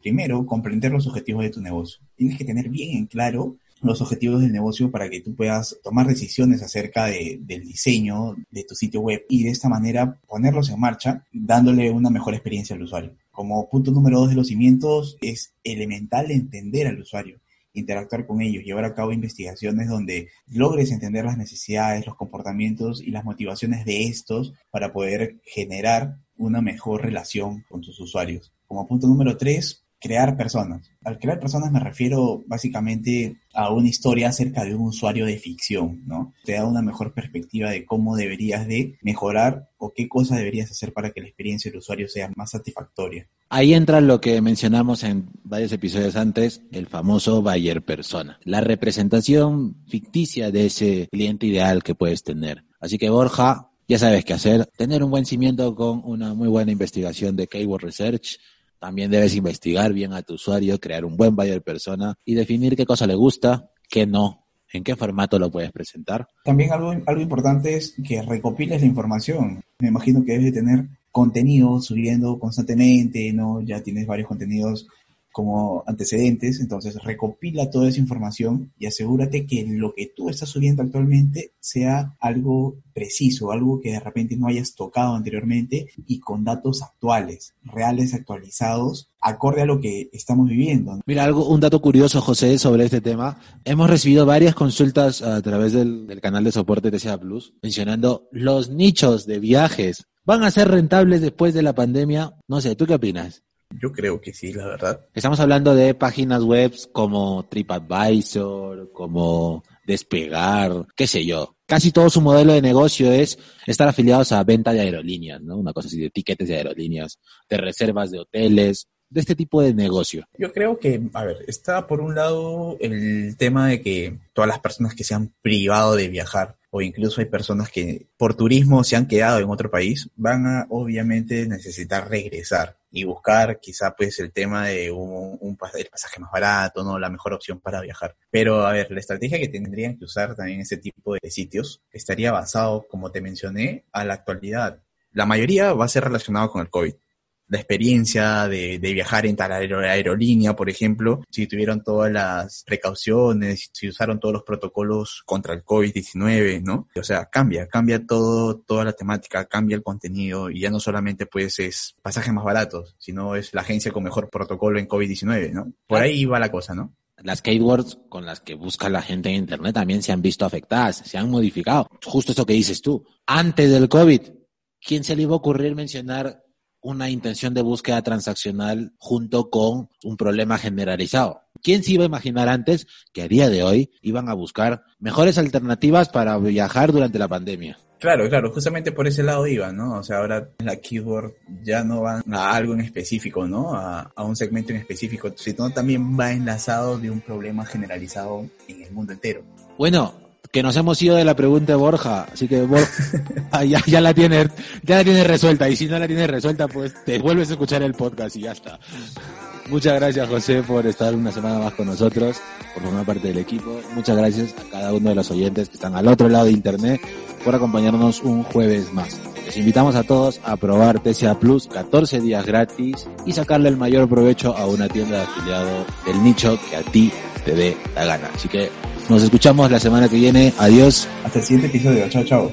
primero, 0.00 0.46
comprender 0.46 0.92
los 0.92 1.06
objetivos 1.06 1.42
de 1.42 1.50
tu 1.50 1.60
negocio. 1.60 2.00
Tienes 2.16 2.38
que 2.38 2.46
tener 2.46 2.70
bien 2.70 2.96
en 2.96 3.06
claro 3.06 3.58
los 3.86 4.00
objetivos 4.00 4.40
del 4.40 4.52
negocio 4.52 4.90
para 4.90 5.08
que 5.08 5.20
tú 5.20 5.34
puedas 5.34 5.78
tomar 5.82 6.06
decisiones 6.06 6.62
acerca 6.62 7.06
de, 7.06 7.38
del 7.40 7.62
diseño 7.62 8.36
de 8.50 8.64
tu 8.64 8.74
sitio 8.74 9.00
web 9.00 9.24
y 9.28 9.44
de 9.44 9.50
esta 9.50 9.68
manera 9.68 10.18
ponerlos 10.26 10.68
en 10.68 10.80
marcha 10.80 11.24
dándole 11.32 11.90
una 11.90 12.10
mejor 12.10 12.34
experiencia 12.34 12.76
al 12.76 12.82
usuario. 12.82 13.14
Como 13.30 13.68
punto 13.68 13.90
número 13.90 14.20
dos 14.20 14.30
de 14.30 14.36
los 14.36 14.48
cimientos 14.48 15.16
es 15.20 15.52
elemental 15.64 16.30
entender 16.30 16.86
al 16.86 17.00
usuario 17.00 17.38
interactuar 17.76 18.26
con 18.26 18.40
ellos, 18.40 18.64
llevar 18.64 18.84
a 18.84 18.94
cabo 18.94 19.12
investigaciones 19.12 19.88
donde 19.88 20.28
logres 20.48 20.90
entender 20.90 21.26
las 21.26 21.36
necesidades, 21.36 22.06
los 22.06 22.16
comportamientos 22.16 23.02
y 23.02 23.10
las 23.10 23.24
motivaciones 23.24 23.84
de 23.84 24.04
estos 24.04 24.54
para 24.70 24.92
poder 24.92 25.36
generar 25.44 26.16
una 26.36 26.60
mejor 26.62 27.02
relación 27.02 27.64
con 27.68 27.82
tus 27.82 28.00
usuarios. 28.00 28.52
Como 28.66 28.86
punto 28.88 29.06
número 29.06 29.36
tres, 29.36 29.84
crear 30.06 30.36
personas. 30.36 30.90
Al 31.04 31.18
crear 31.18 31.40
personas 31.40 31.72
me 31.72 31.80
refiero 31.80 32.44
básicamente 32.46 33.40
a 33.52 33.72
una 33.72 33.88
historia 33.88 34.28
acerca 34.28 34.64
de 34.64 34.74
un 34.74 34.88
usuario 34.88 35.26
de 35.26 35.36
ficción, 35.36 36.02
¿no? 36.06 36.32
Te 36.44 36.52
da 36.52 36.64
una 36.64 36.80
mejor 36.80 37.12
perspectiva 37.12 37.70
de 37.70 37.84
cómo 37.84 38.14
deberías 38.14 38.68
de 38.68 38.98
mejorar 39.02 39.68
o 39.78 39.92
qué 39.92 40.08
cosa 40.08 40.36
deberías 40.36 40.70
hacer 40.70 40.92
para 40.92 41.10
que 41.10 41.20
la 41.20 41.26
experiencia 41.26 41.70
del 41.70 41.78
usuario 41.78 42.08
sea 42.08 42.30
más 42.36 42.52
satisfactoria. 42.52 43.28
Ahí 43.48 43.74
entra 43.74 44.00
lo 44.00 44.20
que 44.20 44.40
mencionamos 44.40 45.02
en 45.02 45.28
varios 45.42 45.72
episodios 45.72 46.14
antes, 46.16 46.62
el 46.70 46.86
famoso 46.86 47.42
Bayer 47.42 47.84
persona, 47.84 48.38
la 48.44 48.60
representación 48.60 49.76
ficticia 49.88 50.50
de 50.52 50.66
ese 50.66 51.08
cliente 51.10 51.46
ideal 51.46 51.82
que 51.82 51.94
puedes 51.94 52.22
tener. 52.22 52.64
Así 52.80 52.98
que 52.98 53.10
Borja, 53.10 53.70
ya 53.88 53.98
sabes 53.98 54.24
qué 54.24 54.34
hacer, 54.34 54.66
tener 54.76 55.02
un 55.02 55.10
buen 55.10 55.26
cimiento 55.26 55.74
con 55.74 56.02
una 56.04 56.34
muy 56.34 56.48
buena 56.48 56.72
investigación 56.72 57.36
de 57.36 57.46
Keyword 57.46 57.82
Research, 57.82 58.38
también 58.78 59.10
debes 59.10 59.34
investigar 59.34 59.92
bien 59.92 60.12
a 60.12 60.22
tu 60.22 60.34
usuario, 60.34 60.78
crear 60.78 61.04
un 61.04 61.16
buen 61.16 61.34
buyer 61.34 61.62
persona 61.62 62.14
y 62.24 62.34
definir 62.34 62.76
qué 62.76 62.86
cosa 62.86 63.06
le 63.06 63.14
gusta, 63.14 63.70
qué 63.88 64.06
no, 64.06 64.46
en 64.72 64.84
qué 64.84 64.96
formato 64.96 65.38
lo 65.38 65.50
puedes 65.50 65.72
presentar. 65.72 66.26
También 66.44 66.72
algo, 66.72 66.92
algo 67.06 67.20
importante 67.20 67.76
es 67.76 67.94
que 68.04 68.22
recopiles 68.22 68.80
la 68.80 68.86
información. 68.86 69.62
Me 69.78 69.88
imagino 69.88 70.24
que 70.24 70.32
debes 70.32 70.52
de 70.52 70.60
tener 70.60 70.86
contenido 71.10 71.80
subiendo 71.80 72.38
constantemente, 72.38 73.32
¿no? 73.32 73.62
Ya 73.62 73.82
tienes 73.82 74.06
varios 74.06 74.28
contenidos 74.28 74.86
como 75.36 75.84
antecedentes, 75.86 76.60
entonces 76.60 76.96
recopila 77.04 77.68
toda 77.68 77.90
esa 77.90 78.00
información 78.00 78.72
y 78.78 78.86
asegúrate 78.86 79.44
que 79.44 79.66
lo 79.68 79.92
que 79.94 80.10
tú 80.16 80.30
estás 80.30 80.48
subiendo 80.48 80.82
actualmente 80.82 81.52
sea 81.60 82.16
algo 82.20 82.78
preciso, 82.94 83.52
algo 83.52 83.78
que 83.82 83.92
de 83.92 84.00
repente 84.00 84.38
no 84.38 84.46
hayas 84.46 84.74
tocado 84.74 85.14
anteriormente 85.14 85.88
y 86.06 86.20
con 86.20 86.42
datos 86.42 86.82
actuales, 86.82 87.52
reales, 87.64 88.14
actualizados, 88.14 89.10
acorde 89.20 89.60
a 89.60 89.66
lo 89.66 89.78
que 89.78 90.08
estamos 90.14 90.48
viviendo. 90.48 91.00
Mira, 91.04 91.24
algo, 91.24 91.46
un 91.46 91.60
dato 91.60 91.82
curioso, 91.82 92.22
José, 92.22 92.58
sobre 92.58 92.86
este 92.86 93.02
tema. 93.02 93.38
Hemos 93.66 93.90
recibido 93.90 94.24
varias 94.24 94.54
consultas 94.54 95.20
a 95.20 95.42
través 95.42 95.74
del, 95.74 96.18
canal 96.22 96.44
de 96.44 96.52
soporte 96.52 96.90
de 96.90 96.98
TCA 96.98 97.20
Plus 97.20 97.52
mencionando 97.62 98.26
los 98.32 98.70
nichos 98.70 99.26
de 99.26 99.38
viajes. 99.38 100.06
¿Van 100.24 100.44
a 100.44 100.50
ser 100.50 100.68
rentables 100.68 101.20
después 101.20 101.52
de 101.52 101.62
la 101.62 101.74
pandemia? 101.74 102.32
No 102.48 102.62
sé, 102.62 102.74
¿tú 102.74 102.86
qué 102.86 102.94
opinas? 102.94 103.42
Yo 103.70 103.92
creo 103.92 104.20
que 104.20 104.32
sí, 104.32 104.52
la 104.52 104.66
verdad. 104.66 105.06
Estamos 105.14 105.40
hablando 105.40 105.74
de 105.74 105.94
páginas 105.94 106.42
web 106.42 106.72
como 106.92 107.46
TripAdvisor, 107.48 108.92
como 108.92 109.62
Despegar, 109.86 110.86
qué 110.94 111.06
sé 111.06 111.24
yo. 111.24 111.56
Casi 111.66 111.90
todo 111.90 112.10
su 112.10 112.20
modelo 112.20 112.52
de 112.52 112.62
negocio 112.62 113.10
es 113.10 113.38
estar 113.66 113.88
afiliados 113.88 114.32
a 114.32 114.44
venta 114.44 114.72
de 114.72 114.80
aerolíneas, 114.80 115.40
¿no? 115.42 115.56
Una 115.56 115.72
cosa 115.72 115.88
así 115.88 116.00
de 116.00 116.10
tiquetes 116.10 116.48
de 116.48 116.56
aerolíneas, 116.56 117.18
de 117.48 117.56
reservas 117.56 118.10
de 118.10 118.20
hoteles, 118.20 118.88
de 119.08 119.20
este 119.20 119.34
tipo 119.34 119.62
de 119.62 119.74
negocio? 119.74 120.26
Yo 120.38 120.52
creo 120.52 120.78
que, 120.78 121.02
a 121.12 121.24
ver, 121.24 121.38
está 121.46 121.86
por 121.86 122.00
un 122.00 122.14
lado 122.14 122.76
el 122.80 123.36
tema 123.36 123.68
de 123.68 123.80
que 123.80 124.18
todas 124.32 124.48
las 124.48 124.60
personas 124.60 124.94
que 124.94 125.04
se 125.04 125.14
han 125.14 125.32
privado 125.42 125.94
de 125.94 126.08
viajar 126.08 126.56
o 126.76 126.82
incluso 126.82 127.22
hay 127.22 127.26
personas 127.26 127.70
que 127.70 128.06
por 128.18 128.34
turismo 128.34 128.84
se 128.84 128.96
han 128.96 129.08
quedado 129.08 129.38
en 129.38 129.48
otro 129.48 129.70
país, 129.70 130.10
van 130.14 130.46
a 130.46 130.66
obviamente 130.68 131.46
necesitar 131.46 132.10
regresar 132.10 132.76
y 132.90 133.04
buscar 133.04 133.60
quizá 133.60 133.96
pues 133.96 134.20
el 134.20 134.30
tema 134.30 134.66
de 134.66 134.90
un, 134.90 135.38
un 135.40 135.58
el 135.74 135.86
pasaje 135.86 136.20
más 136.20 136.30
barato, 136.30 136.84
¿no? 136.84 136.98
La 136.98 137.08
mejor 137.08 137.32
opción 137.32 137.60
para 137.60 137.80
viajar. 137.80 138.14
Pero 138.30 138.66
a 138.66 138.72
ver, 138.72 138.90
la 138.90 139.00
estrategia 139.00 139.38
que 139.38 139.48
tendrían 139.48 139.96
que 139.96 140.04
usar 140.04 140.34
también 140.34 140.60
ese 140.60 140.76
tipo 140.76 141.14
de 141.14 141.30
sitios 141.30 141.82
estaría 141.90 142.30
basado, 142.30 142.86
como 142.90 143.10
te 143.10 143.22
mencioné, 143.22 143.86
a 143.92 144.04
la 144.04 144.12
actualidad. 144.12 144.82
La 145.12 145.24
mayoría 145.24 145.72
va 145.72 145.86
a 145.86 145.88
ser 145.88 146.04
relacionado 146.04 146.50
con 146.50 146.60
el 146.60 146.68
COVID 146.68 146.94
la 147.48 147.58
experiencia 147.58 148.48
de, 148.48 148.78
de, 148.78 148.92
viajar 148.92 149.26
en 149.26 149.36
tal 149.36 149.52
aerolínea, 149.52 150.56
por 150.56 150.68
ejemplo, 150.68 151.22
si 151.30 151.46
tuvieron 151.46 151.82
todas 151.82 152.10
las 152.10 152.64
precauciones, 152.66 153.70
si 153.72 153.88
usaron 153.88 154.18
todos 154.18 154.34
los 154.34 154.42
protocolos 154.42 155.22
contra 155.24 155.54
el 155.54 155.64
COVID-19, 155.64 156.62
¿no? 156.62 156.88
O 156.96 157.02
sea, 157.02 157.26
cambia, 157.26 157.68
cambia 157.68 158.04
todo, 158.04 158.58
toda 158.58 158.84
la 158.84 158.92
temática, 158.92 159.44
cambia 159.46 159.76
el 159.76 159.82
contenido 159.82 160.50
y 160.50 160.60
ya 160.60 160.70
no 160.70 160.80
solamente 160.80 161.26
pues 161.26 161.58
es 161.58 161.94
pasajes 162.02 162.32
más 162.32 162.44
baratos, 162.44 162.94
sino 162.98 163.36
es 163.36 163.54
la 163.54 163.60
agencia 163.60 163.92
con 163.92 164.04
mejor 164.04 164.28
protocolo 164.30 164.78
en 164.78 164.88
COVID-19, 164.88 165.52
¿no? 165.52 165.72
Por 165.86 166.02
ahí 166.02 166.24
va 166.24 166.40
la 166.40 166.50
cosa, 166.50 166.74
¿no? 166.74 166.94
Las 167.22 167.40
keywords 167.40 167.98
con 168.08 168.26
las 168.26 168.40
que 168.40 168.54
busca 168.54 168.88
la 168.88 169.00
gente 169.00 169.30
en 169.30 169.36
Internet 169.36 169.74
también 169.74 170.02
se 170.02 170.12
han 170.12 170.20
visto 170.20 170.44
afectadas, 170.44 170.96
se 170.96 171.16
han 171.16 171.30
modificado. 171.30 171.88
Justo 172.04 172.32
eso 172.32 172.44
que 172.44 172.52
dices 172.52 172.82
tú. 172.82 173.06
Antes 173.26 173.70
del 173.70 173.88
COVID, 173.88 174.20
¿quién 174.80 175.02
se 175.02 175.16
le 175.16 175.22
iba 175.22 175.32
a 175.32 175.36
ocurrir 175.36 175.74
mencionar 175.74 176.45
una 176.86 177.10
intención 177.10 177.52
de 177.52 177.62
búsqueda 177.62 178.00
transaccional 178.02 178.92
junto 178.96 179.50
con 179.50 179.88
un 180.04 180.16
problema 180.16 180.56
generalizado. 180.56 181.42
¿Quién 181.60 181.82
se 181.82 181.92
iba 181.92 182.04
a 182.04 182.06
imaginar 182.06 182.48
antes 182.48 182.86
que 183.12 183.22
a 183.22 183.28
día 183.28 183.48
de 183.48 183.64
hoy 183.64 183.90
iban 184.02 184.28
a 184.28 184.34
buscar 184.34 184.84
mejores 185.00 185.36
alternativas 185.36 186.08
para 186.08 186.38
viajar 186.38 186.92
durante 186.92 187.18
la 187.18 187.26
pandemia? 187.26 187.76
Claro, 187.98 188.28
claro, 188.28 188.52
justamente 188.52 188.92
por 188.92 189.08
ese 189.08 189.24
lado 189.24 189.48
iban, 189.48 189.76
¿no? 189.76 189.98
O 189.98 190.02
sea, 190.04 190.18
ahora 190.18 190.50
la 190.58 190.76
keyword 190.76 191.32
ya 191.64 191.82
no 191.82 192.02
va 192.02 192.22
a 192.30 192.54
algo 192.54 192.74
en 192.74 192.82
específico, 192.82 193.48
¿no? 193.48 193.74
A, 193.74 194.12
a, 194.14 194.22
un 194.22 194.36
segmento 194.36 194.72
en 194.72 194.78
específico, 194.78 195.32
sino 195.34 195.70
también 195.70 196.16
va 196.16 196.30
enlazado 196.30 196.98
de 196.98 197.10
un 197.10 197.20
problema 197.20 197.64
generalizado 197.64 198.46
en 198.68 198.82
el 198.82 198.92
mundo 198.92 199.12
entero. 199.12 199.42
Bueno, 199.76 200.25
que 200.56 200.62
nos 200.62 200.74
hemos 200.76 201.02
ido 201.02 201.16
de 201.16 201.24
la 201.26 201.36
pregunta 201.36 201.72
de 201.72 201.76
Borja, 201.76 202.26
así 202.32 202.48
que 202.48 202.62
Borja 202.62 202.88
ah, 203.50 203.62
ya, 203.62 203.78
ya 203.86 204.00
la 204.00 204.14
tiene, 204.14 204.48
ya 204.82 204.96
la 204.96 205.04
tiene 205.04 205.22
resuelta, 205.22 205.68
y 205.68 205.76
si 205.76 205.84
no 205.84 205.98
la 205.98 206.06
tienes 206.06 206.30
resuelta, 206.30 206.66
pues 206.66 206.94
te 207.04 207.18
vuelves 207.18 207.50
a 207.50 207.52
escuchar 207.52 207.82
el 207.82 207.92
podcast 207.92 208.36
y 208.36 208.40
ya 208.40 208.52
está. 208.52 208.78
Muchas 209.68 209.96
gracias 209.96 210.26
José 210.26 210.62
por 210.62 210.86
estar 210.86 211.14
una 211.14 211.30
semana 211.30 211.58
más 211.58 211.74
con 211.74 211.88
nosotros, 211.88 212.38
por 212.72 212.84
formar 212.84 213.04
parte 213.04 213.28
del 213.28 213.36
equipo. 213.36 213.82
Muchas 213.94 214.16
gracias 214.16 214.54
a 214.58 214.70
cada 214.70 214.94
uno 214.94 215.10
de 215.10 215.14
los 215.14 215.30
oyentes 215.30 215.68
que 215.68 215.74
están 215.74 215.94
al 215.94 216.08
otro 216.08 216.26
lado 216.26 216.46
de 216.46 216.52
internet 216.52 217.02
por 217.44 217.54
acompañarnos 217.54 218.22
un 218.22 218.42
jueves 218.42 218.90
más. 218.94 219.20
Les 219.44 219.58
invitamos 219.58 219.94
a 219.94 220.04
todos 220.04 220.40
a 220.42 220.56
probar 220.56 221.00
TCA 221.00 221.38
Plus 221.38 221.66
14 221.66 222.22
días 222.22 222.46
gratis 222.46 223.06
y 223.26 223.32
sacarle 223.32 223.68
el 223.68 223.76
mayor 223.76 224.08
provecho 224.08 224.56
a 224.56 224.64
una 224.64 224.88
tienda 224.88 225.18
de 225.18 225.22
afiliado 225.24 225.86
del 226.06 226.24
nicho 226.24 226.58
que 226.70 226.76
a 226.76 226.82
ti 226.82 227.12
te 227.44 227.54
dé 227.54 227.76
la 227.94 228.06
gana. 228.06 228.30
Así 228.34 228.48
que 228.48 228.70
nos 229.08 229.22
escuchamos 229.22 229.70
la 229.70 229.80
semana 229.80 230.08
que 230.08 230.16
viene. 230.16 230.52
Adiós. 230.58 231.08
Hasta 231.24 231.38
el 231.38 231.44
siguiente 231.44 231.66
episodio. 231.68 232.08
Chao, 232.08 232.24
chao. 232.24 232.52